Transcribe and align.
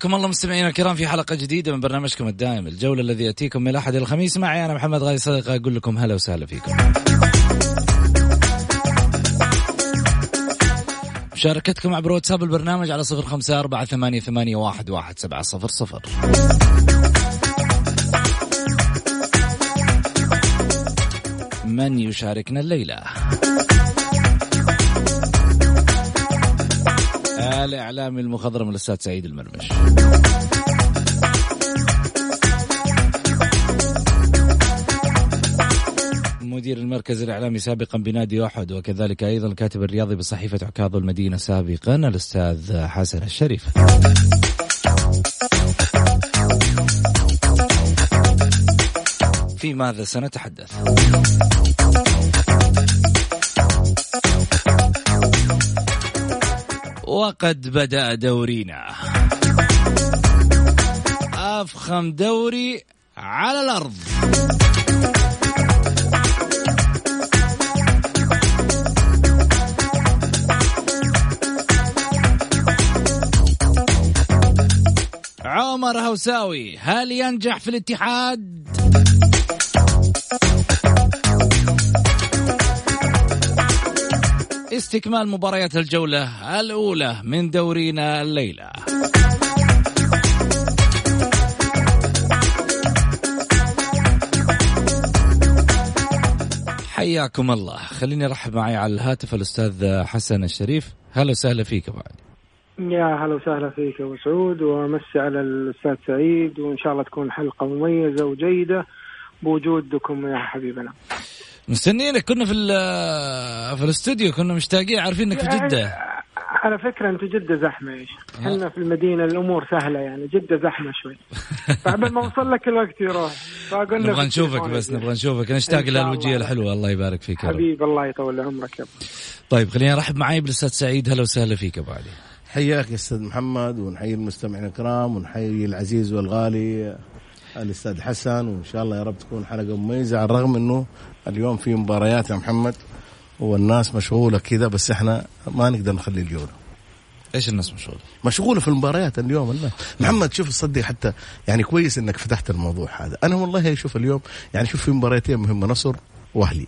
حياكم 0.00 0.14
الله 0.14 0.28
مستمعينا 0.28 0.68
الكرام 0.68 0.96
في 0.96 1.08
حلقة 1.08 1.34
جديدة 1.34 1.72
من 1.72 1.80
برنامجكم 1.80 2.28
الدائم 2.28 2.66
الجولة 2.66 3.00
الذي 3.00 3.24
يأتيكم 3.24 3.62
من 3.62 3.68
الأحد 3.68 3.94
إلى 3.94 4.02
الخميس. 4.02 4.36
معي 4.36 4.64
أنا 4.64 4.74
محمد 4.74 5.02
غازي 5.02 5.18
صدقة 5.18 5.56
أقول 5.56 5.74
لكم 5.74 5.98
هلا 5.98 6.14
وسهلا 6.14 6.46
فيكم. 6.46 6.72
مشاركتكم 11.32 11.94
عبر 11.94 12.12
واتساب 12.12 12.42
البرنامج 12.42 12.90
على 12.90 13.04
صفر 13.04 13.22
خمسة 13.22 13.60
أربعة 13.60 13.84
ثمانية, 13.84 14.20
ثمانية 14.20 14.56
واحد, 14.56 14.90
واحد 14.90 15.18
سبعة 15.18 15.42
صفر 15.42 15.68
صفر. 15.68 16.02
من 21.64 21.98
يشاركنا 21.98 22.60
الليلة؟ 22.60 23.02
الإعلامي 27.64 28.20
المخضرم 28.20 28.70
الأستاذ 28.70 28.96
سعيد 29.00 29.24
المرمش 29.24 29.72
مدير 36.40 36.78
المركز 36.78 37.22
الإعلامي 37.22 37.58
سابقا 37.58 37.98
بنادي 37.98 38.46
أحد 38.46 38.72
وكذلك 38.72 39.24
أيضا 39.24 39.46
الكاتب 39.46 39.82
الرياضي 39.82 40.14
بصحيفة 40.16 40.66
عكاظ 40.66 40.96
المدينة 40.96 41.36
سابقا 41.36 41.94
الأستاذ 41.94 42.86
حسن 42.86 43.22
الشريف 43.22 43.64
في 49.58 49.74
ماذا 49.74 50.04
سنتحدث؟ 50.04 50.72
وقد 57.10 57.68
بدأ 57.68 58.14
دورينا 58.14 58.94
أفخم 61.34 62.12
دوري 62.12 62.82
على 63.16 63.60
الأرض 63.60 63.94
عمر 75.44 75.98
هوساوي 75.98 76.78
هل 76.78 77.12
ينجح 77.12 77.60
في 77.60 77.70
الاتحاد؟ 77.70 78.69
استكمال 84.80 85.28
مباريات 85.28 85.76
الجولة 85.76 86.60
الأولى 86.60 87.16
من 87.24 87.50
دورينا 87.50 88.22
الليلة. 88.22 88.70
حياكم 96.94 97.50
الله. 97.50 97.76
خليني 97.76 98.26
أرحب 98.26 98.54
معي 98.54 98.76
على 98.76 98.94
الهاتف 98.94 99.34
الأستاذ 99.34 100.04
حسن 100.04 100.44
الشريف. 100.44 100.94
هلا 101.12 101.30
وسهلا 101.30 101.64
فيك 101.64 101.90
بعد 101.90 102.14
يا 102.78 103.24
هلا 103.24 103.34
وسهلا 103.34 103.70
فيك 103.70 104.00
أبو 104.00 104.16
سعود 104.24 104.62
ومسي 104.62 105.18
على 105.18 105.40
الأستاذ 105.40 105.94
سعيد 106.06 106.60
وإن 106.60 106.78
شاء 106.78 106.92
الله 106.92 107.02
تكون 107.02 107.30
حلقة 107.32 107.66
مميزة 107.66 108.24
وجيدة 108.24 108.86
بوجودكم 109.42 110.26
يا 110.26 110.38
حبيبنا. 110.38 110.92
مستنيينك. 111.70 112.24
كنا 112.24 112.44
في 112.44 112.54
في 113.76 113.84
الاستوديو 113.84 114.32
كنا 114.32 114.54
مشتاقين 114.54 114.98
عارفين 114.98 115.32
إنك 115.32 115.40
في 115.40 115.56
جدة. 115.56 115.94
على 116.36 116.78
فكرة 116.78 117.10
أنت 117.10 117.24
جدة 117.24 117.56
زحمة. 117.56 117.92
إيش؟ 117.92 118.08
إحنا 118.38 118.68
في 118.68 118.78
المدينة 118.78 119.24
الأمور 119.24 119.66
سهلة 119.70 119.98
يعني 119.98 120.26
جدة 120.26 120.56
زحمة 120.56 120.92
شوي. 121.02 121.16
فقبل 121.84 122.12
ما 122.12 122.24
أوصل 122.24 122.52
لك 122.52 122.68
الوقت 122.68 123.00
يروح. 123.00 123.32
فقلنا 123.68 124.12
نبغى 124.12 124.26
نشوفك 124.26 124.70
بس 124.70 124.92
نبغى 124.92 125.12
نشوفك. 125.12 125.50
نشتاق 125.50 125.84
للوجيه 125.84 126.36
الحلوة. 126.36 126.72
الله 126.72 126.90
يبارك 126.90 127.22
فيك 127.22 127.38
حبيب 127.38 127.82
الله 127.82 128.06
يطول 128.06 128.40
عمرك 128.40 128.78
يا 128.78 128.84
طيب 129.50 129.68
خلينا 129.68 129.94
نرحب 129.94 130.16
معي 130.16 130.40
بالأستاذ 130.40 130.68
سعيد. 130.68 131.08
هلا 131.08 131.22
وسهلا 131.22 131.56
فيك 131.56 131.78
أبو 131.78 131.90
علي. 131.90 132.10
حياك 132.48 132.90
يا 132.90 132.94
أستاذ 132.94 133.22
محمد 133.22 133.78
ونحيي 133.78 134.14
المستمعين 134.14 134.64
الكرام 134.64 135.16
ونحيي 135.16 135.64
العزيز 135.64 136.12
والغالي 136.12 136.98
الأستاذ 137.56 138.00
حسن. 138.00 138.48
وإن 138.48 138.64
شاء 138.64 138.82
الله 138.82 138.96
يا 138.96 139.02
رب 139.02 139.18
تكون 139.18 139.44
حلقة 139.46 139.76
مميزة 139.76 140.18
على 140.18 140.24
الرغم 140.24 140.56
إنه 140.56 140.86
اليوم 141.28 141.56
في 141.56 141.74
مباريات 141.74 142.30
يا 142.30 142.36
محمد 142.36 142.74
والناس 143.40 143.94
مشغولة 143.94 144.38
كذا 144.38 144.66
بس 144.66 144.90
إحنا 144.90 145.26
ما 145.46 145.70
نقدر 145.70 145.92
نخلي 145.92 146.20
اليوم 146.20 146.48
إيش 147.34 147.48
الناس 147.48 147.72
مشغولة؟ 147.72 148.00
مشغولة 148.24 148.60
في 148.60 148.68
المباريات 148.68 149.18
اليوم 149.18 149.50
الله 149.50 149.70
محمد 150.00 150.32
شوف 150.32 150.48
تصدق 150.48 150.82
حتى 150.82 151.12
يعني 151.48 151.62
كويس 151.62 151.98
إنك 151.98 152.16
فتحت 152.16 152.50
الموضوع 152.50 152.88
هذا. 152.96 153.16
أنا 153.24 153.36
والله 153.36 153.74
شوف 153.74 153.96
اليوم 153.96 154.20
يعني 154.54 154.66
شوف 154.66 154.82
في 154.82 154.90
مباريتين 154.90 155.36
مهمة 155.36 155.66
نصر 155.66 155.96
وأهلي. 156.34 156.66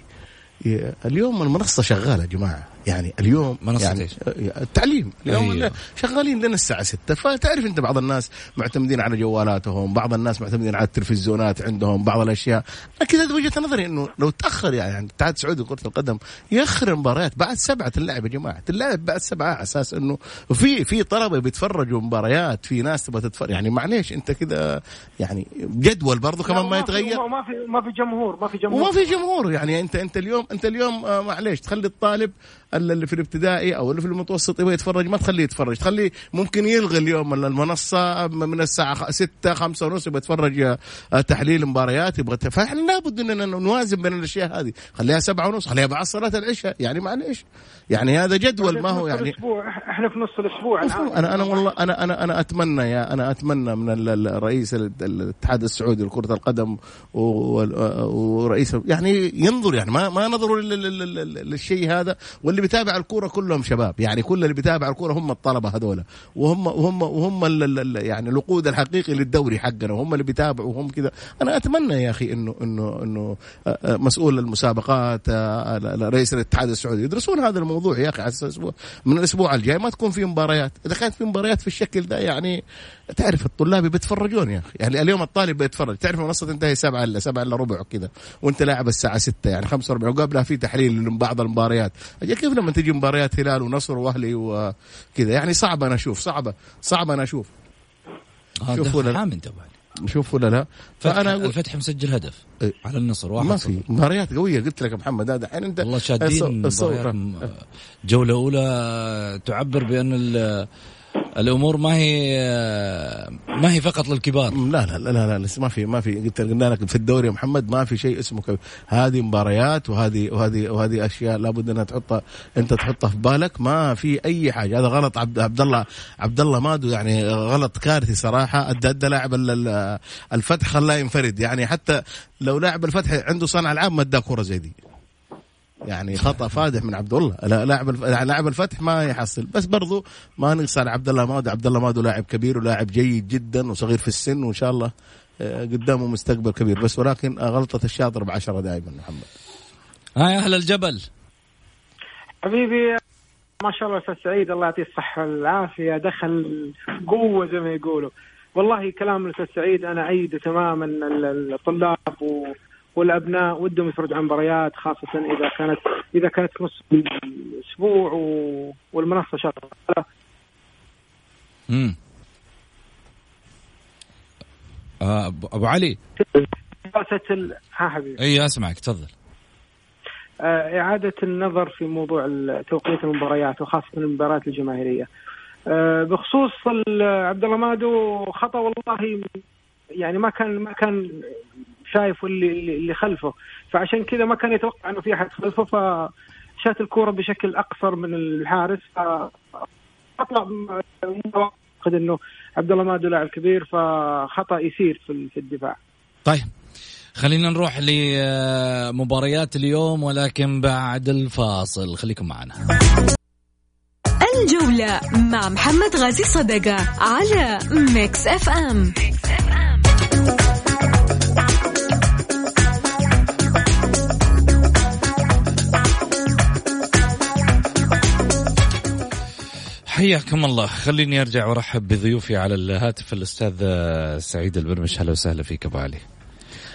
اليوم 1.05 1.43
المنصة 1.43 1.83
شغالة 1.83 2.23
يا 2.23 2.29
جماعة. 2.29 2.72
يعني 2.87 3.15
اليوم 3.21 3.59
منصة 3.63 3.85
يعني 3.85 4.03
إيش؟ 4.03 4.13
التعليم. 4.57 5.13
اليوم 5.27 5.51
أيوه. 5.51 5.71
شغالين 5.97 6.39
لنا 6.39 6.55
الساعة 6.55 6.83
6 6.83 7.15
فتعرف 7.15 7.67
أنت 7.67 7.81
بعض 7.81 7.99
الناس 7.99 8.31
معتمدين 8.57 9.01
على 9.01 9.17
جوالاتهم 9.17 9.95
بعض 9.95 10.15
الناس 10.15 10.41
معتمدين 10.41 10.75
على 10.75 10.85
التلفزيونات 10.85 11.63
عندهم 11.63 12.05
بعض 12.05 12.21
الأشياء. 12.21 12.65
لكن 13.01 13.19
هذه 13.19 13.33
وجهة 13.33 13.61
نظري 13.61 13.87
إنه 13.87 14.09
لو 14.19 14.31
تأخر 14.31 14.75
يعني 14.75 14.99
الاتحاد 14.99 15.35
السعودي 15.35 15.63
لكرة 15.63 15.87
القدم 15.87 16.19
يأخر 16.53 16.89
المباريات 16.89 17.39
بعد 17.39 17.57
سبعة 17.57 17.89
تلعب 17.89 18.25
يا 18.25 18.31
جماعة. 18.31 18.61
تلعب 18.61 19.05
بعد 19.05 19.19
سبعة 19.19 19.55
على 19.55 19.63
أساس 19.63 19.95
إنه 19.95 20.19
في 20.55 20.85
في 20.85 21.03
طلبة 21.03 21.39
بيتفرجوا 21.39 22.01
مباريات 22.01 22.67
في 22.67 22.83
ناس 22.83 23.07
تبغى 23.07 23.21
تتفرج. 23.21 23.51
يعني 23.51 23.71
معليش 23.71 24.13
أنت 24.13 24.31
كذا 24.31 24.83
يعني 25.21 25.47
جدول 25.61 26.19
برضه 26.19 26.45
كمان 26.45 26.67
ما 26.67 26.79
يتغير. 26.79 27.29
ما 27.29 27.43
في 27.43 27.53
ما 27.69 27.81
في 27.81 27.91
جمهور 27.99 28.39
ما 28.41 28.49
في 28.49 28.59
جمهور. 28.59 28.83
وما 28.83 28.93
في 28.93 29.05
جمهور. 29.05 29.53
يعني 29.53 29.81
أنت 29.81 29.97
أنت 29.97 30.17
اليوم 30.17 30.47
أنت 30.53 30.65
اليوم 30.65 31.05
آه 31.05 31.23
معليش 31.23 31.61
تخلي 31.61 31.87
الطالب 31.87 32.33
اللي 32.75 33.07
في 33.07 33.13
الابتدائي 33.13 33.77
أو 33.77 33.91
اللي 33.91 34.03
في 34.03 34.09
المتوسط 34.09 34.61
يبغى 34.61 34.75
يتفرج 34.75 35.07
ما 35.07 35.17
تخليه 35.17 35.45
يتفرج. 35.45 35.77
تخليه 35.77 36.11
ممكن 36.33 36.67
يلغي 36.67 36.99
اليوم 36.99 37.35
المنصة 37.35 38.27
من 38.27 38.61
الساعة 38.61 39.11
6 39.11 39.55
5 39.55 39.87
ونص 39.87 40.07
يبغى 40.07 40.19
يتفرج 40.19 40.61
آه، 40.61 41.21
تحليل 41.21 41.67
مباريات 41.67 42.19
يبغى 42.19 42.37
فاحنا 42.51 42.81
لابد 42.81 43.21
إننا 43.21 43.47
نوازن 43.47 44.03
بين 44.03 44.13
الأشياء 44.13 44.61
هذه. 44.61 44.73
خليها 44.95 45.21
7 45.21 45.49
ونص 45.49 45.69
خليها 45.69 45.87
بعد 45.87 46.07
صلاه 46.07 46.39
العشاء 46.39 46.77
يعني 46.81 47.01
معليش 47.01 47.45
يعني 47.93 48.19
هذا 48.19 48.37
جدول 48.37 48.81
ما 48.81 48.91
هو 48.91 49.07
يعني 49.07 49.35
إحنا 49.91 50.09
في 50.09 50.19
نص 50.19 50.39
الأسبوع 50.39 50.83
أنا 51.19 51.35
أنا 51.35 51.45
والله 51.45 51.73
أنا 51.79 52.05
أنا 52.05 52.25
أنا 52.25 52.41
أتمنى 52.41 52.83
يا 52.83 53.13
أنا 53.13 53.31
أتمنى 53.31 53.77
من 53.77 54.09
الرئيس 54.27 54.75
الاتحاد 54.75 55.63
السعودي 55.63 56.05
لكرة 56.05 56.33
القدم 56.33 56.77
ورئيس 57.15 58.77
يعني 58.87 59.33
ينظر 59.35 59.75
يعني 59.75 59.91
ما 59.91 60.09
ما 60.09 60.29
نظروا 60.29 60.61
للشيء 60.61 61.91
هذا 61.91 62.17
واللي 62.45 62.61
بيتابع 62.61 62.97
الكورة 62.97 63.29
كلهم 63.29 63.63
شباب. 63.63 63.95
يعني 63.99 64.23
كل 64.23 64.43
اللي 64.43 64.55
بيتابع 64.55 64.89
الكورة 64.89 65.13
هم 65.13 65.31
الطلبة 65.31 65.69
هذول. 65.69 66.05
وهم 66.37 66.67
وهم 66.67 67.03
وهم 67.03 67.63
يعني 67.97 68.29
الوقود 68.29 68.67
الحقيقي 68.67 69.15
للدوري 69.15 69.59
حقنا. 69.59 69.93
وهم 69.93 70.13
اللي 70.13 70.25
بيتابعوا 70.25 70.69
وهم 70.75 70.89
كذا. 70.89 71.11
أنا 71.43 71.57
أتمنى 71.57 72.03
يا 72.03 72.11
أخي 72.11 72.33
انه 72.33 72.55
انه 72.63 73.03
إنه 73.03 73.37
مسؤول 73.85 74.39
المسابقات 74.39 75.29
رئيس 76.03 76.35
الاتحاد 76.35 76.69
السعودي. 76.69 77.03
يدرسون 77.03 77.41
هذا 77.41 77.59
الموضوع 77.59 77.82
يا 77.87 78.09
أخي 78.09 78.23
الأسبوع 78.23 78.75
من 79.05 79.19
الأسبوع 79.19 79.55
الجاي 79.55 79.79
ما 79.79 79.91
تكون 79.91 80.11
في 80.11 80.25
مباريات. 80.25 80.73
إذا 80.87 80.95
كانت 80.95 81.15
في 81.15 81.25
مباريات 81.25 81.61
في 81.61 81.67
الشكل 81.67 82.01
ده 82.01 82.19
يعني 82.19 82.65
تعرف 83.17 83.47
الطلاب 83.47 83.87
بيتفرجون 83.87 84.51
يا 84.51 84.59
أخي. 84.59 84.73
يعني 84.81 85.03
اليوم 85.03 85.23
الطالب 85.23 85.57
بيتفرج. 85.57 85.97
تعرف 85.97 86.21
المنصه 86.21 86.47
تنتهي 86.47 86.75
7 86.75 87.05
إلا 87.05 87.19
7 87.19 87.43
إلا 87.43 87.57
ربع 87.57 87.81
وكذا 87.81 88.09
وأنت 88.43 88.63
لاعب 88.63 88.89
الساعة 88.89 89.19
6 89.19 89.51
يعني 89.51 89.67
45 89.67 90.13
وقبلها 90.13 90.43
في 90.43 90.57
تحليل 90.57 90.93
لبعض 91.05 91.41
المباريات. 91.41 91.93
كيف 92.21 92.45
لما 92.53 92.73
تجي 92.73 92.93
مباريات 92.93 93.41
هلال 93.41 93.63
ونصر 93.63 93.99
وأهلي 93.99 94.35
وكذا؟ 94.35 94.75
يعني 95.33 95.53
صعب 95.55 95.85
أنا 95.85 95.95
أشوف 95.95 96.19
صعبة 96.19 96.55
صعبة 96.83 97.15
أنا 97.15 97.23
أشوف. 97.23 97.47
شوف 98.77 98.95
ولا 98.95 99.19
حامل 99.19 99.41
طبعا 99.41 99.67
شوف 100.07 100.35
ولا 100.35 100.51
لا 100.51 100.67
فأنا 101.01 101.35
الفتح 101.35 101.77
مسجل 101.77 102.15
هدف 102.15 102.45
إيه؟ 102.63 102.73
على 102.85 102.99
النصر 102.99 103.33
واحد 103.33 103.47
ما 103.47 103.57
في 103.57 103.81
مباريات 103.89 104.35
قوية 104.35 104.61
قلت 104.61 104.83
لك 104.83 104.93
محمد 104.93 105.31
هذا 105.31 105.47
الحين 105.47 105.65
أنت 105.65 105.81
والله 105.81 105.99
شادين 105.99 106.63
جولة 108.05 108.35
أولى 108.35 109.41
تعبر 109.47 109.85
بأن 109.85 110.13
الأمور 111.37 111.77
ما 111.77 111.95
هي 111.95 112.39
ما 113.49 113.73
هي 113.73 113.81
فقط 113.81 114.09
للكبار. 114.09 114.55
لا 114.55 114.87
لا 114.87 114.99
لا 114.99 115.11
لا, 115.13 115.39
لا 115.39 115.49
ما 115.59 115.69
في 115.69 115.87
ما 115.87 116.01
في. 116.01 116.15
قلت 116.15 116.41
قلنا 116.41 116.65
لك 116.65 116.89
في 116.89 116.97
الدوري 116.97 117.27
يا 117.27 117.33
محمد 117.33 117.71
ما 117.71 117.85
في 117.85 117.97
شيء 117.97 118.19
اسمه 118.19 118.43
كبير. 118.43 118.59
هذه 118.87 119.21
مباريات 119.21 119.91
وهذه 119.91 120.31
وهذه 120.31 120.69
وهذه 120.69 121.07
أشياء 121.07 121.39
لابد 121.39 121.71
أنها 121.71 121.85
تحطها 121.85 122.23
أنت 122.57 122.75
تحطها 122.75 123.09
في 123.09 123.17
بالك. 123.17 123.61
ما 123.61 123.95
في 123.95 124.25
أي 124.25 124.53
حاجة. 124.53 124.79
هذا 124.79 124.87
غلط 124.87 125.19
عبد, 125.19 125.39
عبد 125.39 125.61
الله 125.61 125.85
عبد 126.19 126.41
الله 126.41 126.61
مادو 126.61 126.89
يعني 126.89 127.29
غلط 127.29 127.79
كارثي 127.79 128.15
صراحة. 128.15 128.71
أدى 128.71 128.91
أدى 128.91 129.09
لاعب 129.09 129.35
الفتح 130.33 130.69
خلاه 130.69 130.95
ينفرد. 130.95 131.41
يعني 131.41 131.67
حتى 131.67 132.03
لو 132.41 132.59
لاعب 132.59 132.85
الفتح 132.85 133.29
عنده 133.29 133.47
صانع 133.47 133.73
العاب 133.73 133.93
ما 133.93 134.03
أداه 134.03 134.21
كرة 134.21 134.43
زي 134.43 134.59
دي. 134.59 134.73
يعني 135.87 136.17
خطأ 136.17 136.49
فادح 136.49 136.83
من 136.83 136.95
عبد 136.95 137.15
الله 137.15 137.65
لاعب 137.65 137.91
لاعب 138.27 138.47
الفتح 138.47 138.81
ما 138.81 139.05
يحصل. 139.05 139.47
بس 139.55 139.67
برضو 139.67 140.05
ما 140.39 140.55
نقص 140.55 140.79
على 140.79 140.91
عبد 140.91 141.09
الله 141.09 141.27
مادو 141.27 141.51
عبد 141.51 141.67
الله 141.67 141.81
مادو 141.81 142.03
لاعب 142.03 142.25
كبير 142.25 142.59
ولاعب 142.59 142.87
جيد 142.87 143.29
جدا 143.29 143.71
وصغير 143.71 143.99
في 143.99 144.09
السن 144.09 144.45
وإن 144.45 144.53
شاء 144.53 144.71
الله 144.71 144.93
آه، 145.41 145.65
قدامه 145.65 146.07
مستقبل 146.07 146.51
كبير. 146.51 146.81
بس 146.81 146.99
ولكن 146.99 147.39
غلطة 147.39 147.85
الشاطر 147.85 148.25
بعشرة 148.25 148.61
دائما 148.61 148.91
محمد. 148.99 149.25
هاي 150.17 150.37
أهل 150.37 150.55
الجبل. 150.55 151.01
حبيبي 152.45 152.97
ما 153.63 153.71
شاء 153.79 153.89
الله 153.89 153.99
أستاذ 153.99 154.15
سعيد. 154.25 154.51
الله 154.51 154.65
يعطيه 154.65 154.83
الصحة 154.83 155.23
والعافية. 155.23 155.97
دخل 155.97 156.73
قوة 157.07 157.47
زي 157.47 157.61
ما 157.61 157.73
يقولوا. 157.73 158.11
والله 158.55 158.91
كلام 158.91 159.27
الأستاذ 159.27 159.47
سعيد 159.55 159.85
أنا 159.85 160.09
ايده 160.09 160.39
تماما. 160.39 160.87
الطلاب 161.55 161.99
والأبناء 162.97 163.63
ودهم 163.63 163.89
يتفرجوا 163.89 164.17
على 164.17 164.25
مباريات 164.25 164.77
خاصة 164.77 165.09
إذا 165.15 165.49
كانت 165.59 165.79
إذا 166.15 166.29
كانت 166.29 166.53
في 166.53 166.65
نص 166.65 166.83
الأسبوع 166.93 168.13
والمنصة 168.93 169.39
شغاله. 169.39 170.05
امم 171.71 171.97
آه 175.03 175.27
أبو 175.27 175.67
علي 175.67 175.99
ال... 177.31 177.57
ها 177.77 177.89
حبيبي 177.89 178.23
إي 178.23 178.45
أسمعك 178.45 178.81
تفضل 178.81 179.09
آه 180.41 180.81
إعادة 180.81 181.15
النظر 181.23 181.69
في 181.69 181.85
موضوع 181.85 182.27
توقيت 182.69 183.05
المباريات 183.05 183.61
وخاصة 183.61 183.87
المباريات 183.97 184.47
الجماهيرية. 184.47 185.09
آه 185.69 186.05
بخصوص 186.05 186.51
عبد 187.01 187.45
الله 187.45 187.57
مادو 187.57 188.25
خطأ 188.25 188.59
والله 188.59 189.21
يعني 189.91 190.19
ما 190.19 190.31
كان 190.31 190.59
ما 190.59 190.73
كان 190.73 191.23
شايف 191.95 192.25
اللي 192.25 192.77
اللي 192.77 192.95
خلفه. 192.95 193.35
فعشان 193.73 194.05
كذا 194.05 194.25
ما 194.25 194.35
كان 194.35 194.53
يتوقع 194.53 194.91
إنه 194.91 195.01
في 195.01 195.15
أحد 195.15 195.29
خلفه 195.31 195.65
فشات 195.65 196.81
الكورة 196.81 197.11
بشكل 197.11 197.57
أقصر 197.57 197.97
من 197.97 198.15
الحارس. 198.15 198.81
اطلع 200.21 200.47
اعتقد 201.81 201.95
إنه 201.95 202.19
عبد 202.57 202.73
الله 202.73 202.85
مادو 202.85 203.09
لاعب 203.09 203.27
كبير 203.27 203.65
فخطأ 203.65 204.59
يصير 204.59 205.01
في 205.07 205.41
الدفاع. 205.41 205.77
طيب 206.25 206.45
خلينا 207.15 207.51
نروح 207.51 207.79
لمباريات 207.79 209.57
اليوم 209.57 210.03
ولكن 210.03 210.61
بعد 210.61 211.09
الفاصل. 211.09 211.97
خليكم 211.97 212.29
معنا. 212.29 212.55
الجولة 214.43 215.01
مع 215.33 215.49
محمد 215.49 215.97
غازي 215.97 216.25
صدقة 216.25 216.77
على 217.01 217.59
ميكس 217.95 218.27
أف 218.27 218.49
أم, 218.49 218.85
ميكس 218.85 219.22
حياكم 230.03 230.45
الله. 230.45 230.67
خليني 230.67 231.21
أرجع 231.21 231.47
وأرحب 231.47 231.89
بضيوفي 231.89 232.37
على 232.37 232.55
الهاتف. 232.55 233.13
الأستاذ 233.13 233.55
سعيد 234.19 234.57
البرمش. 234.57 234.99
أهلا 234.99 235.11
وسهلا 235.11 235.43
فيك 235.43 235.67
أبو 235.67 235.79
علي. 235.79 235.99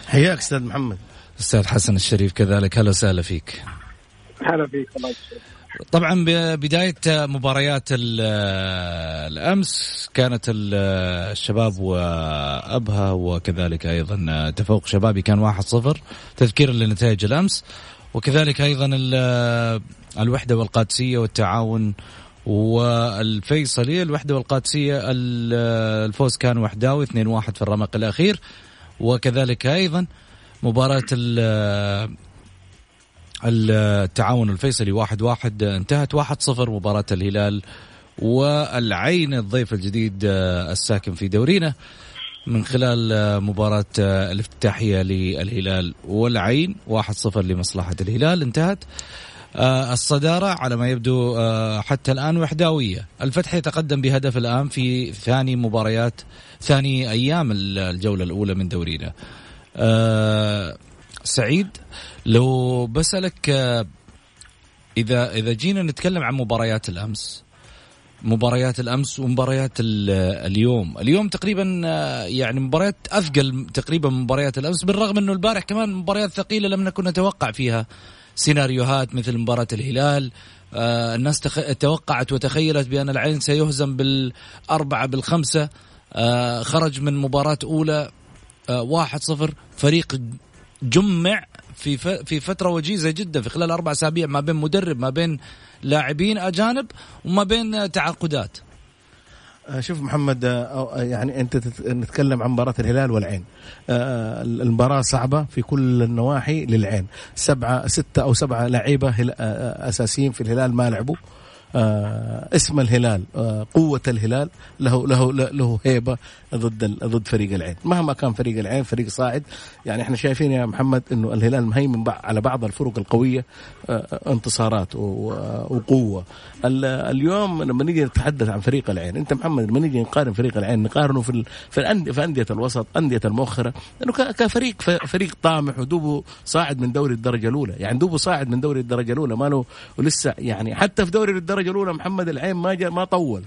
حياك 0.07 0.37
أستاذ 0.37 0.59
محمد. 0.59 0.97
أستاذ 1.39 1.67
حسن 1.67 1.95
الشريف 1.95 2.31
كذلك. 2.31 2.77
أهلا 2.77 2.89
وسهلا 2.89 3.21
فيك. 3.21 3.63
هلا 4.43 4.67
فيك 4.67 4.87
الله 4.97 5.15
طبعا 5.91 6.25
بداية 6.55 6.95
مباريات 7.07 7.89
الأمس 7.91 10.09
كانت 10.13 10.45
الشباب 10.49 11.79
وأبها 11.79 13.11
وكذلك 13.11 13.85
أيضا 13.85 14.49
تفوق 14.49 14.87
شبابي 14.87 15.21
كان 15.21 15.39
واحد 15.39 15.63
صفر. 15.63 16.01
تذكيرا 16.37 16.73
لنتائج 16.73 17.25
الأمس. 17.25 17.63
وكذلك 18.13 18.61
أيضا 18.61 18.89
الوحدة 20.19 20.57
والقادسية 20.57 21.17
والتعاون 21.17 21.93
والفيصلي 22.47 24.01
الوحدة 24.01 24.35
والقادسية 24.35 25.01
الفوز 25.03 26.37
كان 26.37 26.57
وحداوي 26.57 27.05
2-1 27.05 27.09
في 27.55 27.61
الرمق 27.61 27.95
الأخير. 27.95 28.39
وكذلك 28.99 29.65
أيضا 29.65 30.05
مباراة 30.63 31.03
التعاون 33.43 34.49
الفيصلي 34.49 34.91
واحد 34.91 35.21
واحد 35.21 35.63
انتهت 35.63 36.15
واحد 36.15 36.41
صفر 36.41 36.69
مباراة 36.69 37.05
الهلال 37.11 37.61
والعين 38.19 39.33
الضيف 39.33 39.73
الجديد 39.73 40.19
الساكن 40.23 41.13
في 41.13 41.27
دورينا 41.27 41.73
من 42.47 42.65
خلال 42.65 43.43
مباراة 43.43 43.85
الافتتاحية 43.99 45.01
للهلال 45.01 45.93
والعين 46.07 46.75
واحد 46.87 47.13
صفر 47.13 47.41
لمصلحة 47.41 47.95
الهلال 48.01 48.41
انتهت. 48.41 48.83
الصدارة 49.57 50.45
على 50.45 50.75
ما 50.75 50.89
يبدو 50.89 51.37
آه، 51.37 51.81
حتى 51.81 52.11
الآن 52.11 52.37
وحداوية. 52.37 53.07
الفتح 53.21 53.53
يتقدم 53.53 54.01
بهدف 54.01 54.37
الآن 54.37 54.69
في 54.69 55.13
ثاني 55.13 55.55
مباريات 55.55 56.21
ثاني 56.61 57.11
أيام 57.11 57.51
الجولة 57.51 58.23
الأولى 58.23 58.53
من 58.53 58.67
دورينا. 58.67 59.13
آه، 59.75 60.77
سعيد 61.23 61.67
لو 62.25 62.87
بسألك 62.87 63.49
إذا 64.97 65.31
إذا 65.31 65.53
جينا 65.53 65.83
نتكلم 65.83 66.23
عن 66.23 66.33
مباريات 66.33 66.89
الأمس 66.89 67.43
مباريات 68.21 68.79
الأمس 68.79 69.19
ومباريات 69.19 69.71
اليوم، 69.79 70.97
اليوم 70.97 71.27
تقريبا 71.27 71.63
يعني 72.27 72.59
مباريات 72.59 72.95
أثقل 73.11 73.67
تقريبا 73.73 74.09
من 74.09 74.19
مباريات 74.19 74.57
الأمس 74.57 74.83
بالرغم 74.83 75.17
إنه 75.17 75.33
البارح 75.33 75.63
كمان 75.63 75.93
مباريات 75.93 76.29
ثقيلة 76.29 76.69
لم 76.69 76.83
نكن 76.83 77.03
نتوقع 77.03 77.51
فيها. 77.51 77.85
سيناريوهات 78.37 79.15
مثل 79.15 79.37
مباراة 79.37 79.67
الهلال 79.73 80.31
آه 80.73 81.15
الناس 81.15 81.39
تخ... 81.39 81.59
توقعت 81.79 82.31
وتخيلت 82.31 82.87
بأن 82.87 83.09
العين 83.09 83.39
سيهزم 83.39 83.95
بالأربعة 83.95 85.05
بالخمسة 85.05 85.69
آه 86.13 86.63
خرج 86.63 87.01
من 87.01 87.17
مباراة 87.17 87.57
أولى 87.63 88.11
آه 88.69 88.81
واحد 88.81 89.23
صفر. 89.23 89.53
فريق 89.77 90.21
جمع 90.83 91.45
في 91.75 91.97
ف- 91.97 92.07
في 92.07 92.39
فترة 92.39 92.69
وجيزة 92.69 93.09
جدا 93.09 93.41
في 93.41 93.49
خلال 93.49 93.71
أربع 93.71 93.91
أسابيع 93.91 94.27
ما 94.27 94.39
بين 94.39 94.55
مدرب 94.55 94.99
ما 94.99 95.09
بين 95.09 95.39
لاعبين 95.83 96.37
أجانب 96.37 96.85
وما 97.25 97.43
بين 97.43 97.91
تعاقدات. 97.91 98.57
شوف 99.79 100.01
محمد 100.01 100.45
آه، 100.45 100.49
آه، 100.99 101.03
يعني 101.03 101.41
أنت 101.41 101.57
نتكلم 101.87 102.43
عن 102.43 102.49
مباراة 102.49 102.73
الهلال 102.79 103.11
والعين. 103.11 103.43
آه، 103.89 104.41
المباراة 104.41 105.01
صعبة 105.01 105.43
في 105.49 105.61
كل 105.61 106.03
النواحي 106.03 106.65
للعين. 106.65 107.05
سبعة 107.35 107.87
ستة 107.87 108.21
أو 108.21 108.33
سبعة 108.33 108.67
لعيبة 108.67 109.09
آه، 109.09 109.33
آه، 109.39 109.89
أساسيين 109.89 110.31
في 110.31 110.41
الهلال 110.41 110.73
ما 110.73 110.89
لعبوا. 110.89 111.15
آه، 111.15 111.36
اسم 111.75 112.79
الهلال 112.79 113.23
آه، 113.35 113.67
قوة 113.73 114.01
الهلال 114.07 114.49
له 114.79 115.07
له 115.07 115.31
له 115.31 115.79
هيبة 115.85 116.17
ضد 116.55 116.83
ضد 117.03 117.27
فريق 117.27 117.53
العين. 117.53 117.75
مهما 117.85 118.13
كان 118.13 118.33
فريق 118.33 118.59
العين 118.59 118.83
فريق 118.83 119.07
صاعد 119.07 119.43
يعني 119.85 120.01
إحنا 120.01 120.15
شايفين 120.15 120.51
يا 120.51 120.65
محمد 120.65 121.03
إنه 121.11 121.33
الهلال 121.33 121.65
مهيمن 121.65 122.03
على 122.07 122.41
بعض 122.41 122.63
الفرق 122.63 122.93
القوية 122.97 123.45
آه، 123.89 124.19
انتصارات 124.31 124.95
وقوة. 124.95 126.23
ال- 126.65 126.85
اليوم 126.85 127.63
لما 127.63 127.83
نيجي 127.83 128.05
نتحدث 128.05 128.49
عن 128.49 128.59
فريق 128.59 128.89
العين 128.89 129.17
أنت 129.17 129.33
محمد 129.33 129.69
لما 129.69 129.79
نيجي 129.79 130.01
نقارن 130.01 130.33
فريق 130.33 130.57
العين 130.57 130.83
نقارنه 130.83 131.21
في 131.21 131.43
في 131.69 132.13
في 132.13 132.23
أندية 132.23 132.45
الوسط 132.51 132.87
أندية 132.97 133.21
المؤخرة 133.25 133.73
ك- 134.01 134.31
كفريق 134.31 134.81
فريق 134.81 135.35
طامح 135.43 135.79
ودوبه 135.79 136.23
صاعد 136.45 136.79
من 136.79 136.91
دوري 136.91 137.13
الدرجة 137.13 137.49
الأولى. 137.49 137.73
يعني 137.77 137.97
دوبه 137.99 138.17
صاعد 138.17 138.49
من 138.49 138.61
دوري 138.61 138.79
الدرجة 138.79 139.13
الأولى 139.13 139.35
ما 139.35 139.49
له 139.49 139.65
ولسه 139.97 140.33
يعني 140.37 140.75
حتى 140.75 141.05
في 141.05 141.11
دوري 141.11 141.31
الدرجة 141.31 141.56
الأولى 141.65 141.93
محمد 141.93 142.29
العين 142.29 142.55
ما 142.55 142.73
جا 142.73 142.89
ما 142.89 143.03
طول. 143.03 143.43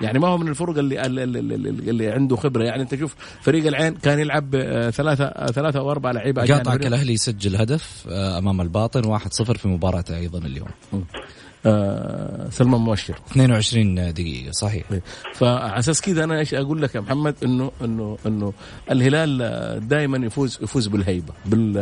يعني 0.00 0.18
ما 0.18 0.28
هو 0.28 0.38
من 0.38 0.48
الفرق 0.48 0.78
اللي 0.78 1.06
اللي, 1.06 1.24
اللي, 1.24 1.40
اللي, 1.40 1.90
اللي 1.90 2.10
عنده 2.10 2.36
خبرة. 2.36 2.64
يعني 2.64 2.82
أنت 2.82 2.94
شوف 2.94 3.14
فريق 3.42 3.66
العين 3.66 3.94
كان 3.94 4.18
يلعب 4.18 4.54
آه، 4.54 4.90
ثلاثة 4.90 5.24
آه، 5.24 5.46
ثلاثة 5.46 5.78
أو 5.78 5.90
أربع 5.90 6.10
لعيبة. 6.10 6.46
قاطعك 6.46 6.86
الأهلي 6.86 7.12
يسجل 7.12 7.56
هدف 7.56 8.06
آه، 8.10 8.38
أمام 8.38 8.60
الباطن 8.60 9.18
1-0 9.18 9.58
في 9.58 9.68
مباراته 9.68 10.16
أيضا 10.16 10.38
اليوم. 10.38 10.68
سلمان 12.50 12.80
مؤشر 12.80 13.14
22 13.30 14.12
دقيقة 14.12 14.50
صحيح. 14.52 14.84
فعلى 15.34 15.78
أساس 15.78 16.00
كذا 16.00 16.24
أنا 16.24 16.38
إيش 16.38 16.54
أقول 16.54 16.82
لك 16.82 16.94
يا 16.94 17.00
محمد؟ 17.00 17.34
انه 17.44 17.70
انه 17.84 18.18
إنه 18.26 18.52
الهلال 18.90 19.88
دائما 19.88 20.26
يفوز 20.26 20.58
يفوز 20.62 20.86
بالهيبة 20.86 21.32
بال 21.46 21.74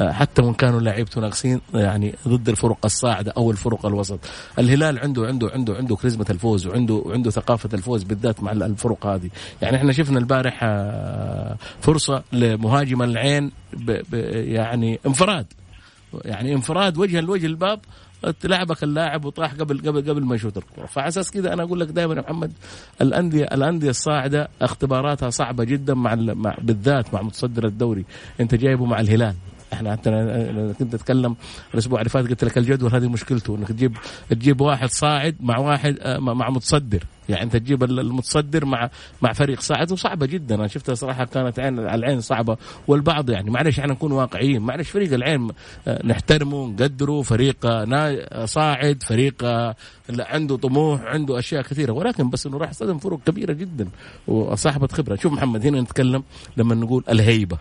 آه، 0.00 0.12
حتى 0.12 0.42
وإن 0.42 0.54
كانوا 0.54 0.80
لعيبته 0.80 1.20
ناقصين 1.20 1.60
يعني 1.74 2.14
ضد 2.28 2.48
الفرق 2.48 2.78
الصاعدة 2.84 3.32
أو 3.36 3.50
الفرق 3.50 3.86
الوسط. 3.86 4.18
الهلال 4.58 4.98
عنده 4.98 5.26
عنده 5.26 5.50
عنده 5.54 5.74
عنده 5.74 5.96
كاريزما 5.96 6.24
الفوز 6.30 6.66
وعنده 6.66 7.04
عنده 7.06 7.30
ثقافة 7.30 7.68
الفوز 7.74 8.02
بالذات 8.02 8.42
مع 8.42 8.52
الفرق 8.52 9.06
هذه. 9.06 9.30
يعني 9.62 9.76
إحنا 9.76 9.92
شفنا 9.92 10.18
البارح 10.18 10.60
آه، 10.62 11.56
فرصة 11.80 12.22
لمهاجم 12.32 13.02
العين 13.02 13.52
ب 13.72 13.90
ب 14.10 14.14
يعني 14.34 15.00
انفراد. 15.06 15.46
يعني 16.24 16.54
انفراد 16.54 16.98
وجها 16.98 17.20
لوجه 17.20 17.46
الباب 17.46 17.80
لعبك 18.44 18.82
اللاعب 18.82 19.24
وطاح 19.24 19.54
قبل 19.54 19.78
قبل 19.78 20.10
قبل 20.10 20.24
ما 20.24 20.34
يشوط 20.34 20.56
الكره 20.58 20.86
فعلى 20.86 21.08
أساس 21.08 21.30
كذا 21.30 21.52
أنا 21.52 21.62
أقول 21.62 21.80
لك 21.80 21.88
دائما 21.88 22.14
يا 22.14 22.20
محمد 22.20 22.52
الانديه 23.00 23.44
الأندية 23.44 23.90
الصاعدة 23.90 24.48
اختباراتها 24.62 25.30
صعبة 25.30 25.64
جدا 25.64 25.94
مع, 25.94 26.14
مع 26.14 26.56
بالذات 26.62 27.14
مع 27.14 27.22
متصدر 27.22 27.66
الدوري. 27.66 28.04
أنت 28.40 28.54
جايبه 28.54 28.84
مع 28.84 29.00
الهلال. 29.00 29.34
إحنا 29.74 29.92
حتى 29.92 30.10
كنت 30.78 30.94
أتكلم 30.94 31.36
الأسبوع 31.74 31.98
اللي 32.00 32.10
فات 32.10 32.28
قلت 32.28 32.44
لك 32.44 32.58
الجدول 32.58 32.94
هذه 32.94 33.08
مشكلته 33.08 33.56
إنك 33.56 33.68
تجيب 33.68 33.96
تجيب 34.30 34.60
واحد 34.60 34.88
صاعد 34.88 35.36
مع 35.40 35.58
واحد 35.58 35.98
آه، 36.00 36.18
مع 36.18 36.50
متصدر. 36.50 37.04
يعني 37.28 37.42
أنت 37.42 37.56
تجيب 37.56 37.84
ال- 37.84 38.00
المتصدر 38.00 38.64
مع 38.64 38.90
مع 39.22 39.32
فريق 39.32 39.60
صاعد 39.60 39.92
وصعبة 39.92 40.26
جدا. 40.26 40.54
أنا 40.54 40.66
شفتها 40.66 40.94
صراحة 40.94 41.24
كانت 41.24 41.58
عين 41.58 41.78
على 41.80 41.94
العين 41.94 42.20
صعبة. 42.20 42.56
والبعض 42.88 43.30
يعني 43.30 43.50
معلش 43.50 43.78
إحنا 43.78 43.92
نكون 43.92 44.12
واقعيين 44.12 44.62
معلش 44.62 44.90
فريق 44.90 45.12
العين 45.12 45.50
آه، 45.88 46.06
نحترمه 46.06 46.66
نقدره 46.66 47.22
فريق 47.22 47.56
آه، 47.66 48.44
صاعد 48.44 49.02
فريق 49.02 49.44
عنده 50.18 50.56
طموح 50.56 51.00
عنده 51.02 51.38
أشياء 51.38 51.62
كثيرة. 51.62 51.92
ولكن 51.92 52.30
بس 52.30 52.46
إنه 52.46 52.58
راح 52.58 52.70
يصطدم 52.70 52.98
فرق 52.98 53.18
كبيرة 53.26 53.52
جدا 53.52 53.88
وصاحبه 54.28 54.86
خبرة. 54.86 55.16
شوف 55.16 55.32
محمد 55.32 55.66
هنا 55.66 55.80
نتكلم 55.80 56.22
لما 56.56 56.74
نقول 56.74 57.04
الهيبة. 57.08 57.58